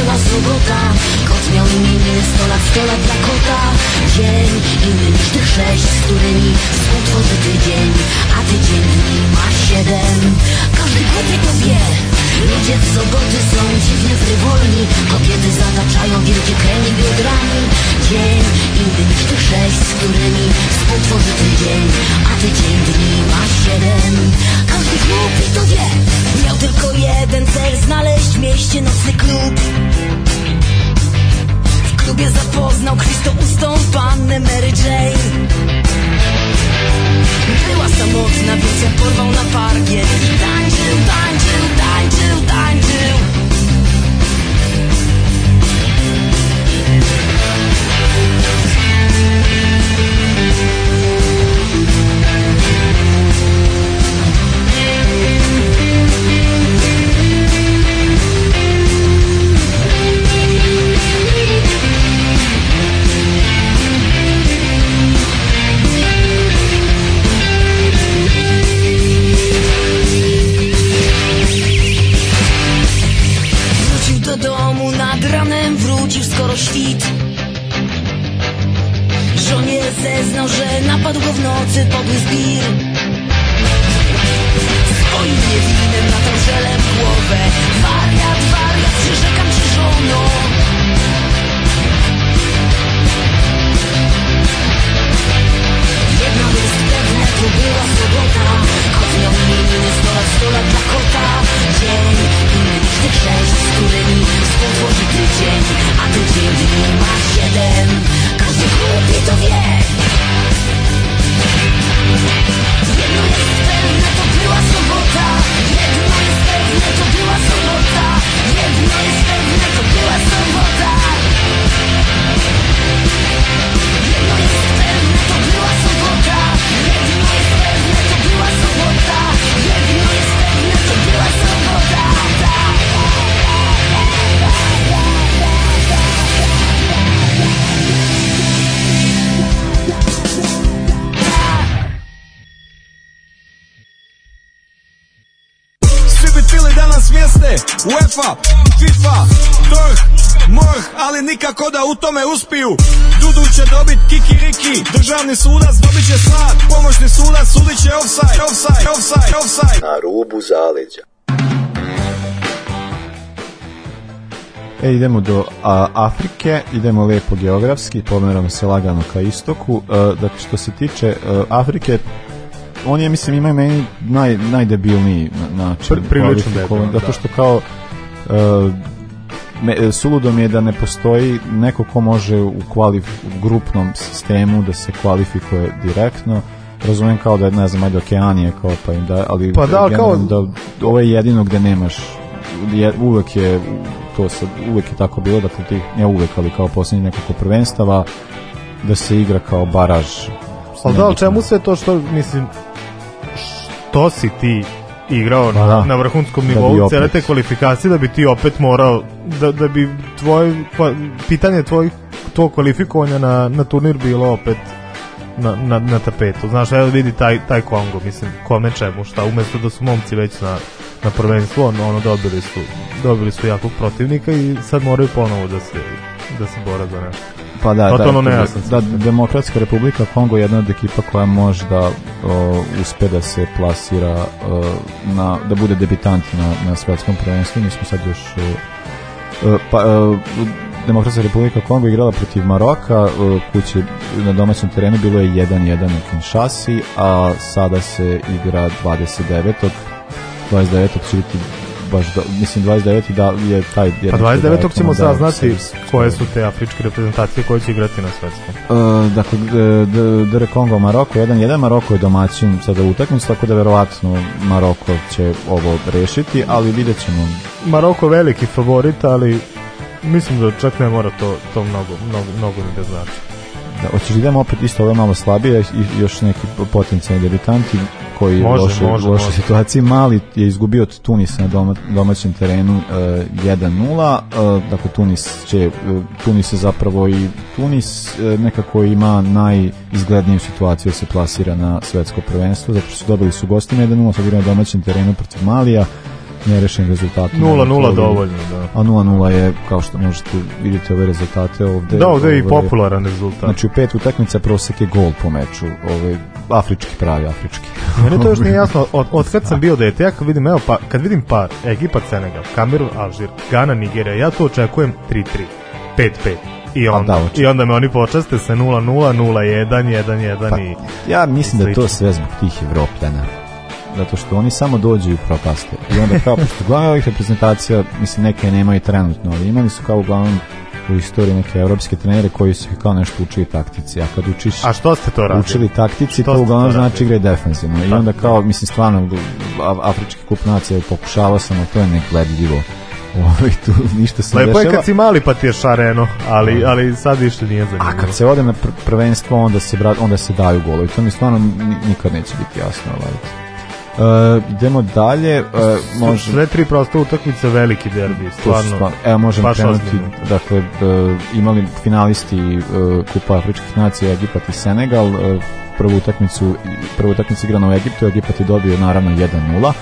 była 0.09 0.17
sobota 0.17 0.81
Kot 1.27 1.53
miał 1.53 1.65
imieniny, 1.67 2.21
sto 2.33 2.47
lat, 2.47 2.61
sto 2.71 2.85
lat 2.85 3.01
dla 3.01 3.15
kota 3.27 3.61
Dzień 4.15 4.49
inny 4.89 5.11
niż 5.11 5.29
tych 5.29 5.47
sześć, 5.47 5.83
z 5.83 6.01
którymi 6.01 6.53
współtworzy 6.71 7.35
tydzień 7.43 7.91
A 8.37 8.51
tydzień 8.51 8.83
ma 9.35 9.47
siedem. 9.67 10.35
Każdy 10.77 10.99
głupie 10.99 11.37
to 11.45 11.65
wie 11.65 12.18
Ludzie 12.47 12.75
w 12.83 12.85
soboty 12.95 13.37
są 13.51 13.61
dziwnie 13.85 14.15
frywolni 14.23 14.83
Kobiety 15.11 15.49
zataczają 15.63 16.15
wielkie 16.23 16.55
kręgi 16.61 16.91
biodrami 16.99 17.61
Dzień 18.09 18.41
inny 18.81 19.03
niż 19.09 19.21
tych 19.29 19.41
sześć, 19.49 19.77
z 19.87 19.91
którymi 19.97 20.45
współtworzy 20.73 21.33
tydzień 21.41 21.83
A 22.29 22.31
tydzień 22.41 22.77
dni 22.87 23.15
ma 23.31 23.43
siedem. 23.61 24.15
Każdy 24.71 24.95
głupi 25.07 25.45
to 25.55 25.61
wie 25.71 25.89
Miał 26.45 26.55
tylko 26.57 26.91
jeden 26.91 27.45
cel 27.53 27.73
Znaleźć 27.85 28.25
w 28.25 28.39
mieście 28.39 28.81
nocny 28.81 29.13
klub. 29.13 29.59
W 31.83 31.95
klubie 31.95 32.29
zapoznał 32.29 32.95
krwistoustą 32.95 33.73
pannę 33.93 34.39
Mary 34.39 34.71
Jane. 34.83 35.47
Była 37.67 37.89
samotna, 37.89 38.55
więc 38.55 38.81
ją 38.83 39.03
porwał 39.03 39.31
na 39.31 39.43
parkiet. 39.53 40.07
I 40.23 40.39
tańczył, 40.39 40.95
tańczył, 41.07 41.78
till 42.09 42.49
I 42.49 42.68
że 80.47 80.81
napadł 80.81 81.19
go 81.19 81.33
w 81.33 81.39
nocy 81.39 81.85
podły 81.91 82.17
zbir 82.19 82.63
Swoim 85.01 85.39
niewinnym 85.49 86.05
latał 86.13 86.37
żelem 86.45 86.81
głowę. 86.95 87.39
Wariat, 87.81 88.41
wariat, 88.51 88.95
przyrzekam 89.01 89.47
ci 89.55 89.63
żono. 89.75 90.21
Jedno 96.23 96.47
jest 96.59 96.79
pewne, 96.89 97.25
to 97.37 97.47
była 97.57 97.83
sobota. 97.97 98.49
Kot 98.95 99.11
miał 99.21 99.33
imieniny, 99.41 99.89
sto 99.97 100.09
lat, 100.15 100.27
sto 100.35 100.49
lat 100.51 100.65
dla 100.71 100.81
kota 100.91 101.27
Dzień 101.79 102.15
inny 102.55 102.75
niż 102.83 102.95
tych 103.01 103.15
sześć, 103.23 103.51
z 103.63 103.67
którymi 103.71 104.25
współtworzy 104.45 105.05
tydzień 105.13 105.61
A 106.03 106.05
tydzień 106.13 106.53
ma 107.01 107.13
siedem 107.31 107.89
Jedno 108.59 108.83
jest 113.37 113.59
pewne, 113.67 114.09
to 114.17 114.23
była 114.35 114.59
sobota 114.71 115.27
Jedno 118.57 118.97
jest 119.05 119.25
pewne, 119.27 119.67
to 119.75 119.81
była 119.83 119.98
UEFA, 148.19 148.35
FIFA, 148.79 149.15
DORH, 149.69 150.01
MORH 150.49 150.85
Ali 150.97 151.21
nikako 151.21 151.69
da 151.69 151.79
u 151.91 151.95
tome 151.95 152.25
uspiju 152.25 152.69
Dudu 153.21 153.43
će 153.55 153.63
dobit 153.71 153.99
kikiriki 154.09 154.91
Državni 154.97 155.35
sudac 155.35 155.75
dobit 155.75 156.05
će 156.07 156.17
slad 156.19 156.55
Pomoćni 156.69 157.09
sudac 157.09 157.47
sudit 157.47 157.77
će 157.83 157.89
offside 157.95 158.43
Offside, 158.43 158.89
offside, 158.91 159.37
offside 159.37 159.79
Na 159.81 159.95
rubu 160.03 160.37
zaleđa. 160.41 161.01
E, 164.83 164.91
idemo 164.91 165.21
do 165.21 165.45
a, 165.63 165.87
Afrike, 165.93 166.61
idemo 166.73 167.05
lepo 167.05 167.35
geografski, 167.35 168.01
pomeramo 168.03 168.49
se 168.49 168.65
lagano 168.65 169.01
ka 169.13 169.21
istoku. 169.21 169.81
E, 169.89 169.95
dakle, 169.95 170.39
što 170.47 170.57
se 170.57 170.71
tiče 170.71 171.07
e, 171.07 171.15
Afrike, 171.49 171.97
oni, 172.85 173.03
ja 173.03 173.09
mislim, 173.09 173.35
imaju 173.35 173.53
meni 173.53 173.85
naj, 174.01 174.37
najdebilniji 174.37 175.31
na- 175.33 175.63
način. 175.65 175.95
Pri- 175.95 176.09
prilično 176.09 176.51
debilno, 176.55 176.91
Zato 176.91 177.07
da. 177.07 177.13
što 177.13 177.27
kao 177.35 177.61
me, 179.61 179.91
suludo 179.91 180.31
mi 180.31 180.41
je 180.41 180.47
da 180.47 180.61
ne 180.61 180.73
postoji 180.73 181.39
neko 181.51 181.85
ko 181.93 182.01
može 182.01 182.41
u, 182.41 182.53
kvalif, 182.73 183.23
u 183.25 183.41
grupnom 183.41 183.91
sistemu 183.95 184.63
da 184.63 184.73
se 184.73 184.91
kvalifikuje 185.01 185.73
direktno. 185.83 186.41
Razumem 186.87 187.17
kao 187.23 187.37
da 187.37 187.45
je, 187.45 187.51
ne 187.51 187.67
znam, 187.67 187.83
ajde 187.83 187.97
Okeanije 187.97 188.51
kao 188.61 188.71
pa 188.85 188.93
im 188.93 189.05
da, 189.05 189.25
ali 189.29 189.53
Pa 189.53 189.65
da, 189.65 189.89
kao- 189.95 190.15
da 190.15 190.35
ovo 190.81 190.99
je 190.99 191.11
jedino 191.11 191.43
gde 191.43 191.59
nemaš 191.59 191.97
je, 192.73 192.93
uvek 193.01 193.35
je 193.35 193.59
to 194.17 194.29
sad, 194.29 194.49
uvek 194.71 194.91
je 194.91 194.97
tako 194.97 195.21
bilo 195.21 195.39
dakle 195.41 195.65
tih, 195.65 195.81
ne 195.97 196.05
uvek, 196.05 196.29
ali 196.37 196.49
kao 196.57 196.67
posljednjih 196.67 197.03
nekoliko 197.05 197.33
prvenstava 197.33 198.03
da 198.83 198.95
se 198.95 199.21
igra 199.21 199.39
kao 199.39 199.65
baraž. 199.65 200.05
Ali 200.83 200.97
da, 200.97 201.05
ali 201.05 201.15
čemu 201.15 201.41
sve 201.41 201.59
to 201.59 201.75
što, 201.75 202.01
mislim, 202.13 202.45
što 203.35 204.09
si 204.09 204.29
ti 204.41 204.63
igrao 205.11 205.53
Pa 205.53 205.59
da. 205.59 205.85
na 205.85 205.95
vrhunskom 205.95 206.43
Da 206.43 206.49
nivou 206.49 206.77
opet. 206.77 206.89
cele 206.89 207.07
te 207.07 207.21
kvalifikacije 207.21 207.89
da 207.89 207.97
bi 207.97 208.07
ti 208.07 208.25
opet 208.25 208.59
morao 208.59 209.03
da, 209.39 209.51
da 209.51 209.67
bi 209.67 209.89
tvoj 210.17 210.47
kva- 210.77 210.95
pitanje 211.27 211.63
tvojih 211.63 211.91
tvog 212.33 212.53
kvalifikovanja 212.53 213.17
na, 213.17 213.49
na 213.49 213.63
turnir 213.63 213.97
bilo 213.97 214.27
opet 214.27 214.57
na, 215.37 215.55
na, 215.57 215.79
na 215.81 215.99
tapetu. 215.99 216.47
Znaš, 216.47 216.71
evo 216.71 216.85
vidi 216.85 217.11
taj, 217.11 217.39
taj 217.47 217.61
Kongo, 217.61 217.99
mislim, 218.05 218.31
kome 218.43 218.71
čemu, 218.71 219.03
šta, 219.03 219.23
umesto 219.25 219.57
da 219.57 219.69
su 219.69 219.83
momci 219.83 220.15
već 220.15 220.41
na, 220.41 220.57
na 221.03 221.09
prvenstvu, 221.09 221.63
ono, 221.63 221.89
ono 221.89 221.99
dobili 221.99 222.41
su 222.43 222.59
dobili 223.03 223.31
su 223.31 223.47
jakog 223.47 223.71
protivnika 223.79 224.31
i 224.31 224.55
sad 224.63 224.83
moraju 224.83 225.09
ponovo 225.15 225.47
da 225.47 225.59
se 225.59 225.77
da 226.39 226.45
se 226.47 226.59
bore 226.65 226.85
za 226.87 227.01
nešto. 227.01 227.23
Pa 227.63 227.73
da, 227.73 227.89
Totalno 227.89 228.21
da, 228.21 228.29
da, 228.29 228.47
sve. 228.47 228.81
Demokratska 228.81 229.59
republika 229.59 230.05
Kongo 230.13 230.37
je 230.37 230.41
jedna 230.41 230.57
od 230.57 230.69
ekipa 230.69 231.01
koja 231.11 231.25
može 231.25 231.65
da 231.69 231.89
o, 232.25 232.63
uspe 232.81 233.07
da 233.07 233.21
se 233.21 233.47
plasira 233.57 234.25
o, 234.49 234.63
na, 235.05 235.37
da 235.49 235.55
bude 235.55 235.75
debitant 235.75 236.23
na, 236.37 236.69
na 236.69 236.75
svetskom 236.75 237.15
prvenstvu. 237.23 237.61
Mi 237.61 237.69
smo 237.69 237.83
sad 237.83 237.99
još 238.07 238.17
o, 238.37 239.49
o, 239.49 239.57
pa, 239.71 239.77
o, 239.77 240.17
Demokratska 240.87 241.21
republika 241.21 241.61
Kongo 241.67 241.87
igrala 241.87 242.11
protiv 242.11 242.45
Maroka, 242.45 243.01
o, 243.01 243.39
kući 243.53 243.83
na 244.17 244.33
domaćem 244.33 244.69
terenu 244.69 244.97
bilo 245.01 245.19
je 245.19 245.27
1-1 245.27 245.85
u 245.85 246.09
Kinshasi, 246.11 246.81
a 246.97 247.31
sada 247.39 247.81
se 247.81 248.19
igra 248.43 248.69
29. 248.83 249.53
29. 250.51 250.87
će 251.11 251.17
biti 251.17 251.37
baš 251.91 252.13
do, 252.15 252.21
mislim 252.39 252.65
29. 252.65 253.13
da 253.15 253.33
je 253.55 253.63
taj 253.75 253.91
Pa 253.91 254.05
jedan 254.05 254.19
29. 254.19 254.77
ćemo 254.77 254.93
da, 254.93 254.95
saznati 254.95 255.55
koje 255.91 256.11
su 256.11 256.23
te 256.33 256.43
afričke 256.43 256.83
reprezentacije 256.83 257.43
koje 257.43 257.59
će 257.59 257.71
igrati 257.71 258.01
na 258.01 258.07
svetskom. 258.19 258.77
Uh, 258.77 259.11
dakle, 259.11 259.39
d- 259.85 259.85
DR 260.31 260.45
Kongo 260.53 260.79
Maroko 260.79 261.19
1-1, 261.19 261.57
Maroko 261.57 261.93
je 261.93 261.97
domaćin 261.97 262.59
sada 262.65 262.83
utakmicu, 262.83 263.27
tako 263.27 263.45
da 263.45 263.55
verovatno 263.55 264.23
Maroko 264.43 264.91
će 265.15 265.33
ovo 265.49 265.77
rešiti, 265.93 266.43
ali 266.47 266.71
vidjet 266.71 267.05
ćemo. 267.05 267.27
Maroko 267.65 268.07
veliki 268.07 268.45
favorit, 268.45 269.03
ali 269.03 269.39
mislim 270.03 270.39
da 270.39 270.51
čak 270.61 270.79
ne 270.79 270.89
mora 270.89 271.11
to, 271.19 271.37
to 271.53 271.63
mnogo, 271.63 271.93
mnogo, 272.09 272.27
mnogo 272.37 272.57
ni 272.57 272.75
da 272.75 272.83
znači. 272.83 273.28
Da, 273.81 273.89
hoćeš 273.91 274.09
da 274.09 274.19
idemo 274.19 274.39
opet 274.39 274.61
isto 274.63 274.83
ovo 274.83 274.93
malo 274.93 275.13
slabije 275.13 275.59
i 275.59 276.01
još 276.01 276.21
neki 276.21 276.39
potencijalni 276.71 277.23
debitanti 277.23 277.77
koji 278.19 278.41
može, 278.41 278.63
loše, 278.63 278.83
može, 278.83 279.07
loše 279.07 279.25
može. 279.25 279.41
situaciji. 279.41 279.81
Mali 279.81 280.19
je 280.35 280.47
izgubio 280.47 280.83
od 280.83 280.99
Tunisa 280.99 281.41
na 281.41 281.47
doma, 281.47 281.75
domaćem 281.89 282.33
terenu 282.33 282.77
uh, 282.77 282.83
1-0. 283.45 284.19
Uh, 284.19 284.63
dakle, 284.69 284.91
Tunis 284.91 285.45
će, 285.47 285.67
uh, 285.67 286.03
Tunis 286.25 286.53
je 286.53 286.57
zapravo 286.57 287.07
i 287.07 287.27
Tunis 287.55 288.07
uh, 288.19 288.39
nekako 288.39 288.83
ima 288.83 289.21
najizgledniju 289.21 290.39
situaciju 290.39 290.89
da 290.89 290.95
se 290.95 291.05
plasira 291.05 291.55
na 291.55 291.79
svetsko 291.81 292.21
prvenstvo, 292.27 292.73
zato 292.73 292.87
što 292.87 292.95
su 292.95 293.05
dobili 293.07 293.31
su 293.31 293.47
gostima 293.47 293.83
1-0, 293.83 294.15
sad 294.15 294.25
igraju 294.25 294.43
na 294.43 294.49
domaćem 294.49 294.81
terenu 294.81 295.13
protiv 295.13 295.45
Malija 295.45 295.85
nerešen 296.45 296.87
rezultat 296.87 297.31
0-0 297.31 297.95
dovoljno, 297.95 298.37
da. 298.51 298.79
A 298.79 298.83
0-0 298.83 299.27
je, 299.27 299.53
kao 299.69 299.81
što 299.81 299.97
možete 299.97 300.29
vidjeti 300.63 300.93
ove 300.93 301.05
rezultate 301.05 301.65
ovde. 301.65 301.97
Da, 301.97 302.07
ovde 302.07 302.29
je 302.29 302.37
i 302.37 302.41
ovaj, 302.41 302.49
popularan 302.49 303.05
rezultat. 303.05 303.39
Znači 303.39 303.67
u 303.67 303.69
pet 303.75 303.95
utakmica 303.95 304.39
prosek 304.39 304.81
je 304.81 304.87
gol 304.87 305.11
po 305.21 305.29
meču, 305.29 305.65
ovaj, 305.65 306.15
afrički, 306.49 306.95
pravi 306.99 307.25
afrički. 307.25 307.67
Meni 308.03 308.23
to 308.23 308.29
još 308.29 308.39
nije 308.39 308.53
jasno, 308.53 308.85
od, 308.93 309.07
od 309.11 309.31
kad 309.31 309.45
sam 309.45 309.59
bio 309.59 309.75
dete, 309.75 310.03
ja 310.03 310.11
kad 310.11 310.27
vidim, 310.27 310.47
evo, 310.47 310.59
pa, 310.67 310.77
kad 310.87 311.01
vidim 311.01 311.21
par, 311.21 311.49
Egipat, 311.65 312.03
Senegal, 312.09 312.43
Kamerun, 312.55 312.89
Alžir, 312.97 313.29
Gana, 313.51 313.73
Nigerija, 313.73 314.15
ja 314.15 314.29
to 314.29 314.45
očekujem 314.45 314.93
3-3, 315.09 315.23
5-5. 315.97 316.09
I 316.75 316.87
onda, 316.87 317.13
da, 317.13 317.41
I 317.41 317.45
onda 317.45 317.65
me 317.65 317.73
oni 317.73 317.89
počaste 317.89 318.37
sa 318.37 318.55
0-0, 318.55 319.17
0-1, 319.17 320.03
1-1 320.05 320.49
pa, 320.49 320.59
i... 320.59 320.75
Ja 321.11 321.25
mislim 321.25 321.61
da 321.61 321.69
je 321.69 321.75
to 321.75 321.87
sve 321.87 322.13
zbog 322.13 322.27
tih 322.39 322.63
Evropljana 322.69 323.48
zato 323.97 324.17
što 324.17 324.37
oni 324.37 324.51
samo 324.51 324.77
dođu 324.77 325.11
i 325.11 325.17
propaste. 325.27 325.75
I 325.95 325.99
onda 325.99 326.19
kao, 326.19 326.35
pošto 326.41 326.63
uglavnom 326.63 326.89
ovih 326.89 327.07
reprezentacija, 327.07 327.83
mislim, 328.01 328.23
neke 328.23 328.51
nemaju 328.51 328.79
trenutno, 328.79 329.31
ali 329.31 329.47
imali 329.47 329.69
su 329.69 329.83
kao 329.83 329.99
uglavnom 329.99 330.39
u 330.89 330.93
istoriji 330.93 331.35
neke 331.35 331.59
evropske 331.59 331.95
trenere 331.95 332.29
koji 332.29 332.53
su 332.53 332.69
kao 332.81 332.93
nešto 332.93 333.23
učili 333.23 333.45
taktici, 333.45 334.01
a 334.01 334.05
kad 334.15 334.27
učiš 334.27 334.63
a 334.63 334.73
što 334.73 334.95
ste 334.95 335.11
to 335.11 335.21
radili? 335.21 335.39
učili 335.39 335.69
taktici, 335.69 336.23
što 336.23 336.33
to 336.33 336.41
uglavnom 336.41 336.71
znači 336.71 337.03
igre 337.03 337.19
defensivno. 337.19 337.85
I 337.85 337.93
onda 337.93 338.13
kao, 338.13 338.41
mislim, 338.41 338.67
stvarno, 338.67 339.09
Afrički 339.81 340.21
kup 340.29 340.45
nacija 340.45 340.79
pokušavao 340.89 341.39
sam, 341.39 341.57
ali 341.57 341.67
to 341.73 341.79
je 341.79 341.87
negledljivo. 341.87 342.61
Ovaj 343.25 343.51
tu 343.65 343.71
ništa 343.97 344.23
se 344.23 344.37
Lepo 344.37 344.59
je 344.59 344.71
kad 344.71 344.85
si 344.85 344.93
mali 344.93 345.21
pa 345.21 345.33
ti 345.33 345.47
je 345.47 345.53
šareno, 345.53 346.07
ali 346.29 346.65
ali 346.65 346.95
sad 346.95 347.19
više 347.19 347.45
nije 347.45 347.65
zanimljivo. 347.65 347.91
A 347.91 348.01
kad 348.01 348.13
se 348.13 348.25
ode 348.25 348.43
na 348.43 348.53
pr 348.53 348.67
prvenstvo 348.85 349.43
onda 349.45 349.59
se 349.59 349.77
onda 349.99 350.17
se 350.17 350.33
daju 350.33 350.61
golovi. 350.65 350.87
To 350.87 351.01
mi 351.01 351.11
stvarno 351.11 351.39
nikad 351.87 352.13
neće 352.13 352.33
biti 352.39 352.59
jasno, 352.59 352.91
ovaj. 352.97 353.48
Uh, 353.97 354.43
idemo 354.51 354.81
dalje, 354.81 355.41
uh, 355.41 355.47
može... 355.99 356.31
Sve 356.31 356.45
tri 356.45 356.65
prosto 356.65 356.99
utakmice, 356.99 357.49
veliki 357.49 357.89
derbi, 357.89 358.29
stvarno. 358.39 358.75
stvarno. 358.75 358.97
Evo, 359.05 359.17
možemo 359.17 359.53
krenuti, 359.53 359.97
dakle, 360.29 360.57
uh, 360.57 360.65
imali 361.35 361.65
finalisti 361.83 362.57
uh, 362.57 363.05
Kupa 363.13 363.37
Afričkih 363.37 363.77
nacija, 363.77 364.13
Egipat 364.13 364.49
i 364.49 364.51
Senegal, 364.51 365.05
uh, 365.05 365.43
prvu 365.77 365.97
utakmicu, 365.97 366.55
prvu 366.97 367.11
utakmicu 367.11 367.45
igrana 367.45 367.69
u 367.69 367.73
Egiptu, 367.73 368.05
Egipat 368.05 368.39
je 368.39 368.45
dobio 368.45 368.77
naravno 368.77 369.11
1-0, 369.11 369.73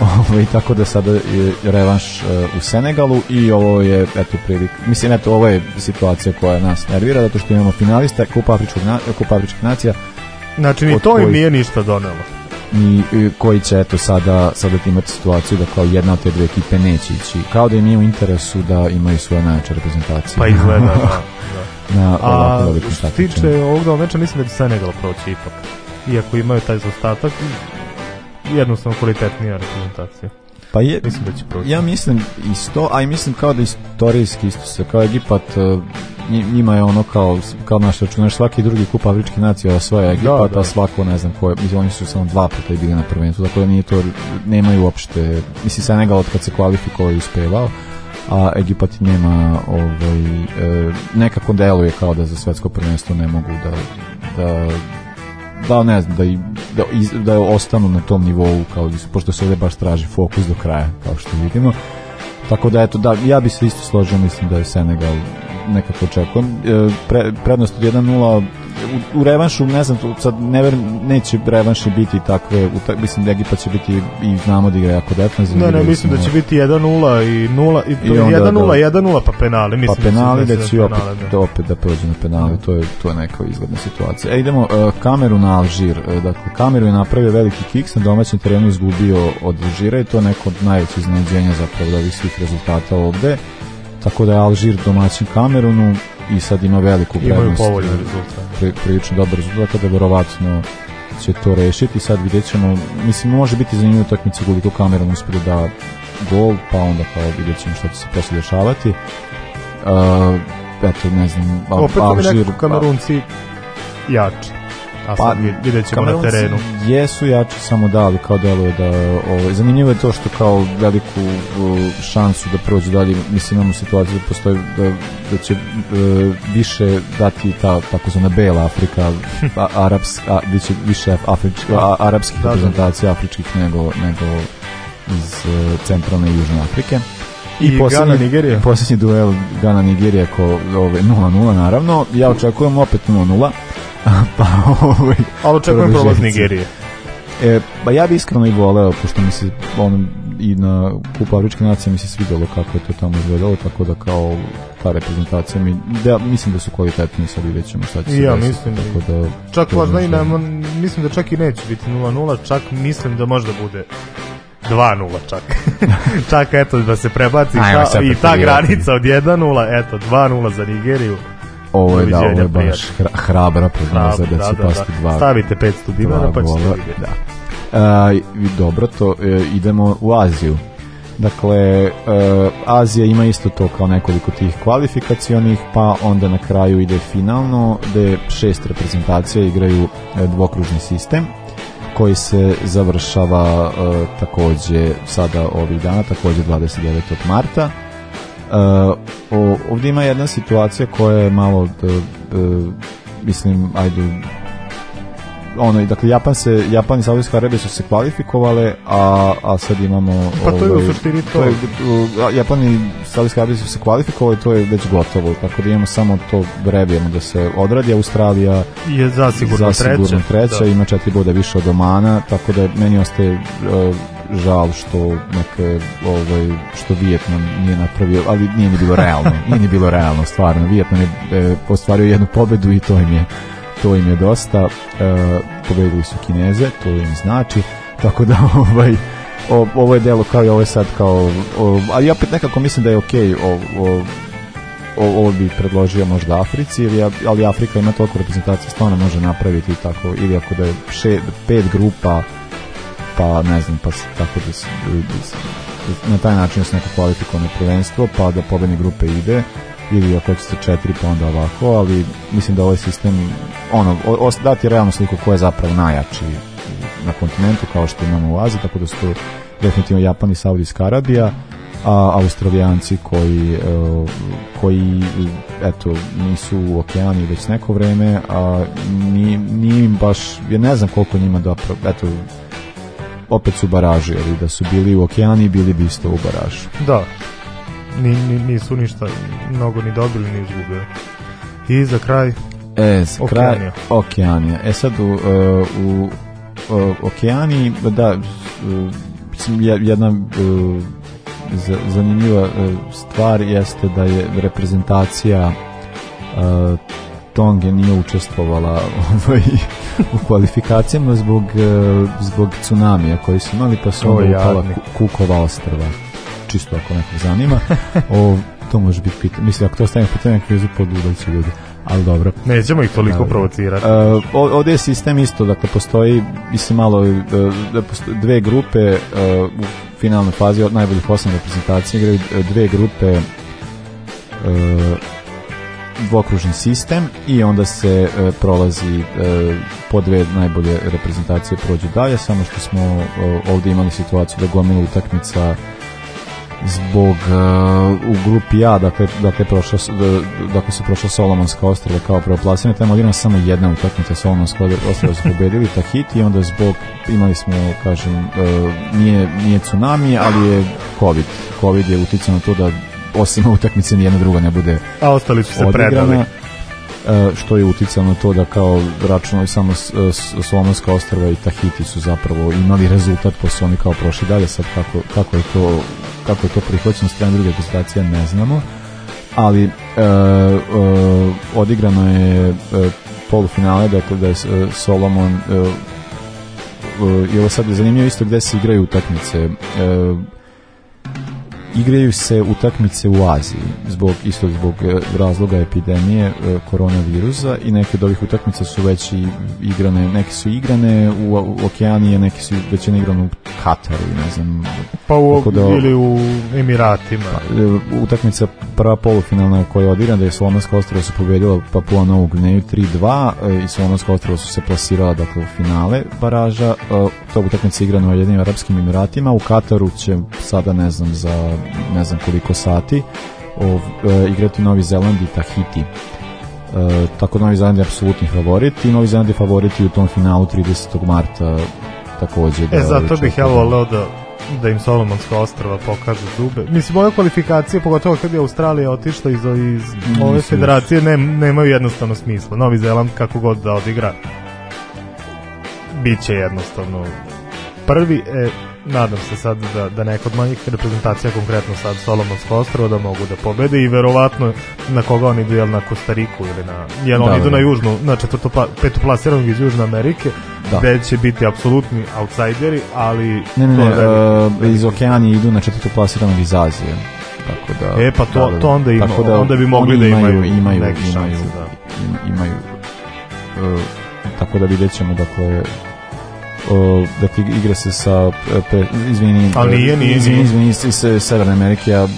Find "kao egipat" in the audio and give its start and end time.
34.84-35.42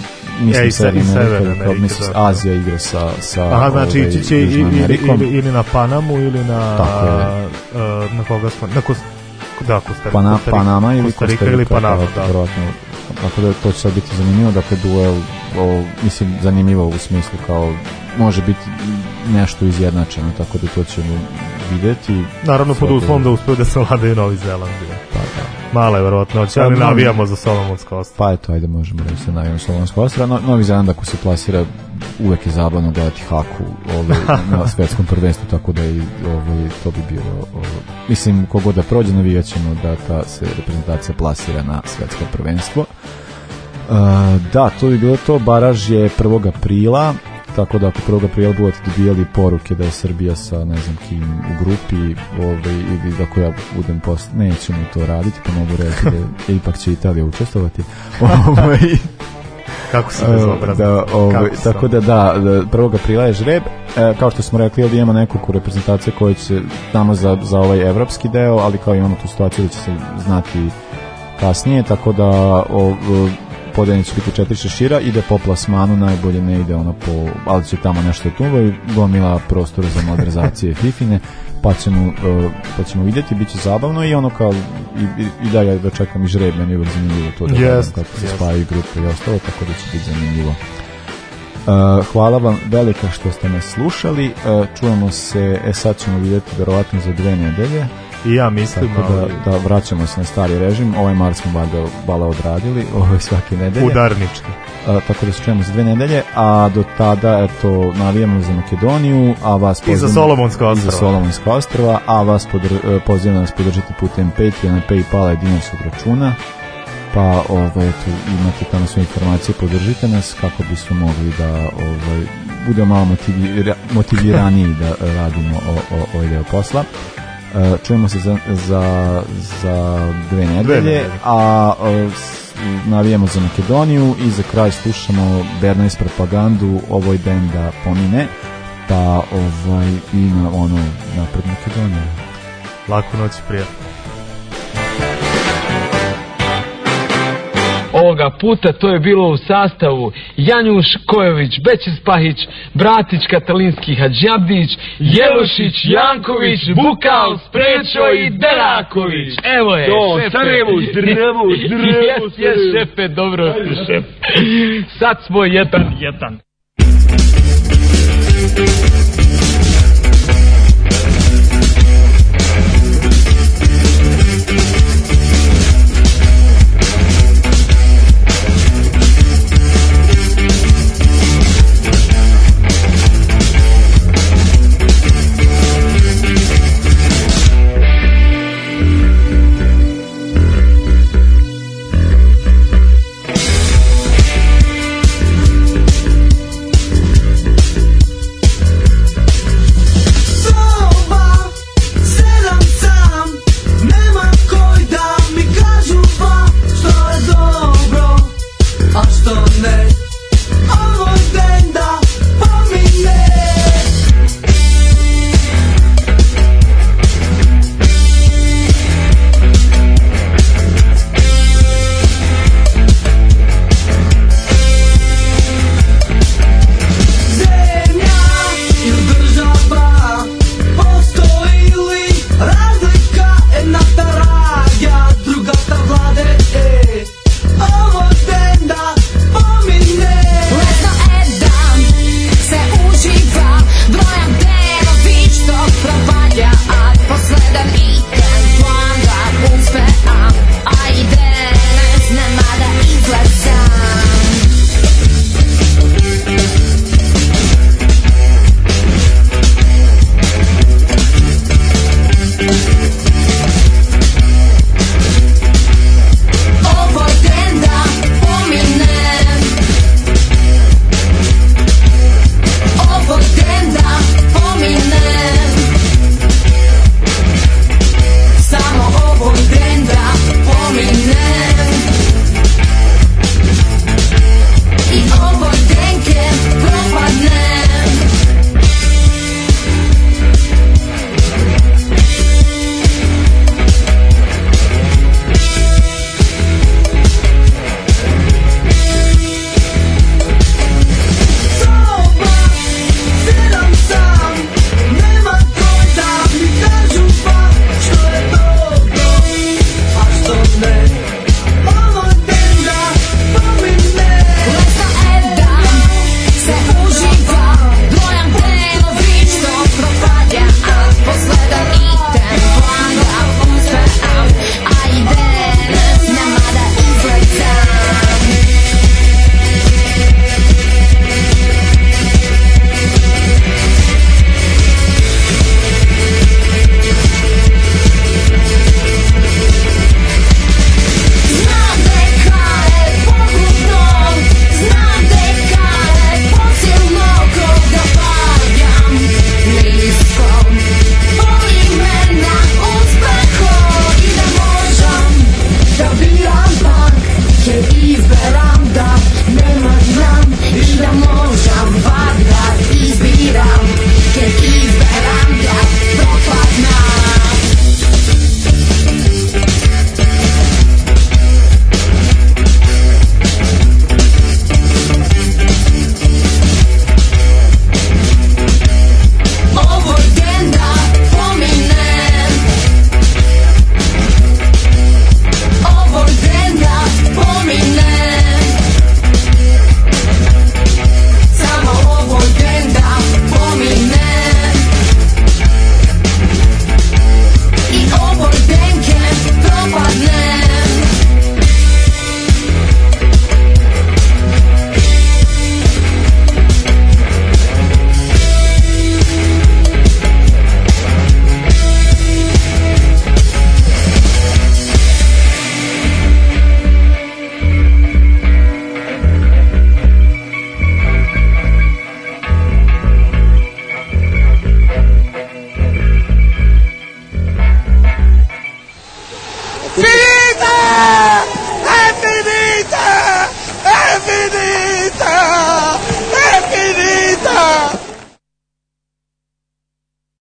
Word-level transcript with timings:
mislim 0.41 0.65
ja, 0.65 0.71
Severne 0.71 1.01
Amerike, 1.01 1.63
kao 1.63 1.73
mislim 1.73 2.11
da, 2.13 2.25
Azija 2.25 2.55
igra 2.55 2.79
sa, 2.79 3.11
sa 3.19 3.43
Aha, 3.43 3.69
znači 3.69 3.99
ovaj, 3.99 4.09
ići 4.09 4.23
će 4.23 4.41
ili, 4.41 4.59
ili, 4.59 5.27
ili 5.37 5.51
na 5.51 5.63
Panamu 5.63 6.17
ili 6.17 6.43
na 6.43 6.77
Tako 6.77 7.05
je. 7.05 7.45
Uh, 7.45 8.13
na 8.13 8.23
koga 8.27 8.49
smo 8.49 8.67
na 8.75 8.81
Kost, 8.81 9.01
da, 9.67 9.79
Kostarika, 9.79 10.11
Pana, 10.11 10.31
Kostarika, 10.31 10.57
Panama 10.57 10.93
ili 10.93 11.11
Kostarika, 11.11 11.45
ili 11.45 11.65
Panama, 11.65 12.03
da. 12.15 12.25
Verovatno, 12.25 12.63
tako 13.21 13.41
da 13.41 13.53
to 13.53 13.71
će 13.71 13.79
sad 13.79 13.93
biti 13.93 14.15
zanimljivo, 14.17 14.51
dakle 14.51 14.77
duel 14.83 15.15
o, 15.59 15.83
mislim 16.03 16.35
zanimljivo 16.41 16.87
u 16.87 16.97
smislu 16.97 17.39
kao 17.47 17.73
može 18.17 18.41
biti 18.41 18.59
nešto 19.33 19.65
izjednačeno, 19.65 20.31
tako 20.37 20.57
da 20.57 20.67
to 20.75 20.83
ćemo 20.83 21.19
videti. 21.71 22.23
Naravno 22.43 22.73
pod 22.73 22.91
uslovom 22.91 23.23
da 23.23 23.29
uspeju 23.29 23.55
da 23.55 23.65
se 23.65 23.79
vladaju 23.79 24.15
Novi 24.15 24.37
Zeland. 24.37 24.73
Pa 25.13 25.19
da. 25.19 25.57
Mala 25.73 25.97
je 25.97 26.03
verovatnoća, 26.03 26.63
ali 26.63 26.79
navijamo 26.79 27.25
za 27.25 27.35
Solomonsko 27.35 27.97
ostrvo. 27.97 28.17
Pa 28.17 28.33
eto, 28.33 28.53
ajde 28.53 28.67
možemo 28.67 29.03
reći 29.03 29.23
se 29.23 29.31
navijamo 29.31 29.59
Solomonsko 29.59 30.01
ostrvo. 30.01 30.27
No, 30.27 30.39
Novi 30.47 30.63
Zeland 30.63 30.89
ako 30.89 31.05
se 31.05 31.17
plasira 31.23 31.65
uvek 32.19 32.45
je 32.45 32.51
zabavno 32.51 32.91
gledati 32.91 33.21
Haku 33.29 33.63
ovaj, 33.95 34.17
na 34.51 34.67
svetskom 34.67 35.05
prvenstvu, 35.05 35.45
tako 35.49 35.71
da 35.71 35.85
i 35.85 36.01
ovaj, 36.25 36.69
to 36.83 36.91
bi 36.91 36.99
bilo 37.09 37.47
ovaj, 37.53 37.71
mislim, 38.09 38.45
kogod 38.45 38.75
da 38.75 38.83
prođe 38.83 39.13
navijat 39.13 39.45
ćemo 39.45 39.75
da 39.83 39.95
ta 40.07 40.23
se 40.27 40.45
reprezentacija 40.57 41.15
plasira 41.17 41.63
na 41.63 41.81
svetsko 41.85 42.23
prvenstvo. 42.31 42.85
Uh, 43.89 43.95
da, 44.53 44.69
to 44.79 44.87
bi 44.87 44.97
bilo 44.97 45.17
to, 45.25 45.39
baraž 45.39 45.89
je 45.89 46.09
1. 46.09 46.47
aprila, 46.47 47.13
tako 47.57 47.79
da 47.79 47.87
ako 47.87 47.99
1. 48.07 48.25
aprila 48.25 48.53
budete 48.53 48.77
dobijali 48.85 49.25
poruke 49.33 49.75
da 49.75 49.83
je 49.83 49.91
Srbija 49.91 50.35
sa 50.35 50.65
ne 50.65 50.77
znam 50.77 50.97
kim 51.09 51.23
u 51.23 51.63
grupi 51.63 52.21
ovaj, 52.43 52.73
ili 52.73 53.17
da 53.17 53.23
ako 53.23 53.39
ja 53.39 53.51
budem 53.75 53.99
post... 53.99 54.29
nećemo 54.35 54.77
to 54.93 55.05
raditi 55.05 55.39
pa 55.45 55.51
mogu 55.51 55.71
reći 55.77 56.03
da 56.05 56.53
ipak 56.53 56.77
će 56.77 56.91
Italija 56.91 57.25
učestovati 57.25 57.83
ovaj, 58.47 58.79
kako 59.91 60.13
se 60.13 60.25
bezobrazno 60.31 60.85
da, 60.85 61.05
ovaj, 61.13 61.49
tako 61.63 61.87
da 61.87 61.99
da, 61.99 62.35
da 62.37 62.61
1. 62.61 62.95
aprila 62.95 63.23
je 63.23 63.33
žreb 63.33 63.63
e, 63.97 64.13
kao 64.19 64.31
što 64.31 64.41
smo 64.41 64.59
rekli 64.59 64.83
ovdje 64.83 64.97
imamo 64.97 65.13
nekoliko 65.13 65.51
reprezentacije 65.51 66.13
koje 66.19 66.33
će 66.33 66.61
tamo 66.91 67.15
za, 67.15 67.37
za 67.41 67.59
ovaj 67.59 67.89
evropski 67.89 68.29
deo 68.29 68.57
ali 68.57 68.77
kao 68.77 68.95
imamo 68.95 69.15
tu 69.21 69.27
situaciju 69.27 69.65
da 69.65 69.71
će 69.71 69.79
se 69.79 69.91
znati 70.25 70.69
kasnije 71.39 71.83
tako 71.83 72.13
da 72.13 72.25
o, 72.69 72.95
podeljeni 73.77 74.03
će 74.03 74.11
biti 74.15 74.31
četiri 74.35 74.55
šešira, 74.55 74.99
ide 74.99 75.21
po 75.29 75.37
plasmanu, 75.37 75.95
najbolje 75.97 76.41
ne 76.41 76.59
ide 76.59 76.75
ono 76.75 76.93
po, 76.93 77.11
ali 77.45 77.65
će 77.65 77.77
tamo 77.77 78.01
nešto 78.01 78.29
tuva 78.37 78.61
i 78.61 78.73
gomila 78.95 79.39
prostora 79.49 79.87
za 79.89 80.01
modernizacije 80.01 80.73
Fifine, 80.81 81.19
pa 81.61 81.73
ćemo, 81.73 82.07
uh, 82.07 82.51
pa 82.77 82.83
ćemo 82.83 83.03
vidjeti, 83.03 83.35
bit 83.35 83.49
će 83.49 83.57
zabavno 83.57 84.05
i 84.05 84.13
ono 84.13 84.29
kao, 84.29 84.53
i, 84.97 85.21
i, 85.23 85.47
i 85.47 85.49
dalje 85.51 85.79
da 85.79 85.89
čekam 85.89 86.23
i 86.23 86.27
žreb, 86.27 86.55
meni 86.57 86.71
je 86.71 86.77
uvijek 86.77 86.93
zanimljivo 86.93 87.31
to 87.37 87.47
da 87.47 87.55
yes, 87.55 87.93
kako 87.95 88.19
se 88.19 88.27
yes. 88.27 88.35
spaju 88.35 88.65
grupe 88.69 88.99
i 88.99 89.05
ostalo, 89.05 89.39
tako 89.39 89.65
da 89.65 89.73
će 89.73 89.85
biti 89.93 90.11
zanimljivo. 90.11 90.49
Uh, 90.49 92.05
hvala 92.05 92.37
vam 92.37 92.57
velika 92.65 93.11
što 93.11 93.31
ste 93.31 93.49
nas 93.49 93.65
slušali. 93.65 94.27
Uh, 94.27 94.65
čujemo 94.79 95.11
se, 95.11 95.59
e 95.65 95.73
sad 95.73 95.97
ćemo 95.97 96.19
vidjeti 96.19 96.51
verovatno 96.57 96.99
za 96.99 97.13
dve 97.13 97.35
nedelje. 97.35 97.87
I 98.27 98.35
ja 98.35 98.49
mislim 98.49 98.95
Tako 98.95 99.13
da, 99.13 99.51
da 99.51 99.57
vraćamo 99.57 100.07
se 100.07 100.19
na 100.19 100.25
stari 100.25 100.59
režim. 100.59 100.95
Ovaj 100.95 101.13
mar 101.13 101.33
smo 101.33 101.51
valjda 101.59 101.85
bala 102.07 102.27
odradili, 102.27 102.85
ovaj 103.01 103.19
svake 103.19 103.57
nedelje. 103.57 103.85
Udarnički. 103.85 104.47
A, 104.87 104.99
tako 105.07 105.25
da 105.25 105.31
se 105.31 105.43
čujemo 105.43 105.63
za 105.63 105.71
dve 105.73 105.83
nedelje, 105.83 106.23
a 106.35 106.69
do 106.75 106.83
tada 106.97 107.39
eto 107.39 107.93
navijamo 107.93 108.41
za 108.41 108.53
Makedoniju, 108.53 109.35
a 109.43 109.55
vas 109.55 109.81
pozivamo 109.81 109.97
i 109.97 109.99
za 109.99 110.13
Solomonska 110.13 110.67
ostrva. 110.67 110.89
I 110.89 110.91
za 110.91 110.97
Solomonska 110.97 111.53
ostrva, 111.53 111.99
a 112.05 112.21
vas 112.21 112.47
podr, 112.51 112.69
pozivamo 113.05 113.37
da 113.37 113.41
nas 113.41 113.51
podržite 113.51 113.93
putem 113.99 114.29
Patreona, 114.29 114.81
Paypala 114.89 115.33
i 115.33 115.45
dinarskog 115.45 115.79
računa. 115.85 116.33
Pa 117.13 117.43
ovaj 117.49 117.89
eto 117.89 118.11
imate 118.41 118.65
tamo 118.71 118.85
sve 118.87 119.01
informacije, 119.01 119.55
podržite 119.59 120.07
nas 120.07 120.35
kako 120.41 120.63
bismo 120.69 120.95
mogli 120.95 121.33
da 121.37 121.49
ovaj 121.55 122.25
budemo 122.67 122.93
malo 122.93 123.05
motivira, 123.05 123.75
motiviraniji 123.91 124.75
da 124.79 124.95
radimo 125.15 125.57
o, 125.57 125.95
o, 125.95 126.05
ovaj 126.15 126.27
deo 126.27 126.43
posla. 126.43 126.83
Uh, 127.53 127.79
čujemo 127.83 128.09
se 128.09 128.19
za, 128.19 128.37
za, 128.67 129.21
za 129.61 130.13
dve 130.31 130.45
nedelje, 130.45 131.05
a 131.23 131.73
uh, 131.79 132.11
navijamo 132.87 133.27
za 133.27 133.39
Makedoniju 133.39 134.15
i 134.25 134.29
za 134.29 134.43
kraj 134.51 134.71
slušamo 134.71 135.45
Bernays 135.61 135.97
propagandu 135.97 136.79
ovoj 136.89 137.17
bend 137.25 137.51
da 137.53 137.71
pomine 137.83 138.27
pa 138.89 139.21
ovaj 139.31 139.89
i 140.13 140.17
na 140.17 140.49
ono 140.53 140.79
napred 141.17 141.45
Makedonija. 141.45 142.03
Laku 142.87 143.17
noć 143.17 143.31
prijatno 143.47 143.86
Ovoga 147.93 148.29
puta 148.29 148.73
to 148.73 148.89
je 148.89 148.99
bilo 148.99 149.29
u 149.29 149.37
sastavu 149.37 150.11
Janjuš 150.37 150.85
Kojović, 151.05 151.59
Bećis 151.65 151.99
Pahić, 152.05 152.47
Bratić 152.73 153.21
Katalinski 153.29 153.95
Hadžabdić, 153.95 154.77
Jelušić, 154.99 155.85
Janković, 155.85 156.59
Bukal, 156.75 157.37
Sprečo 157.37 158.11
i 158.13 158.29
Deraković. 158.29 159.33
Evo 159.59 159.75
je, 159.75 159.87
Do, 159.87 160.19
šefe. 160.19 160.29
Sarajevo, 160.29 160.71
zdravo, 160.91 161.43
zdravo, 161.65 162.25
Jes, 162.29 162.37
jes, 162.37 162.57
šefe, 162.73 163.07
dobro, 163.07 163.53
šefe. 163.87 164.07
Sad 164.99 165.17
smo 165.25 165.45
jedan, 165.45 165.97
jedan. 165.99 166.39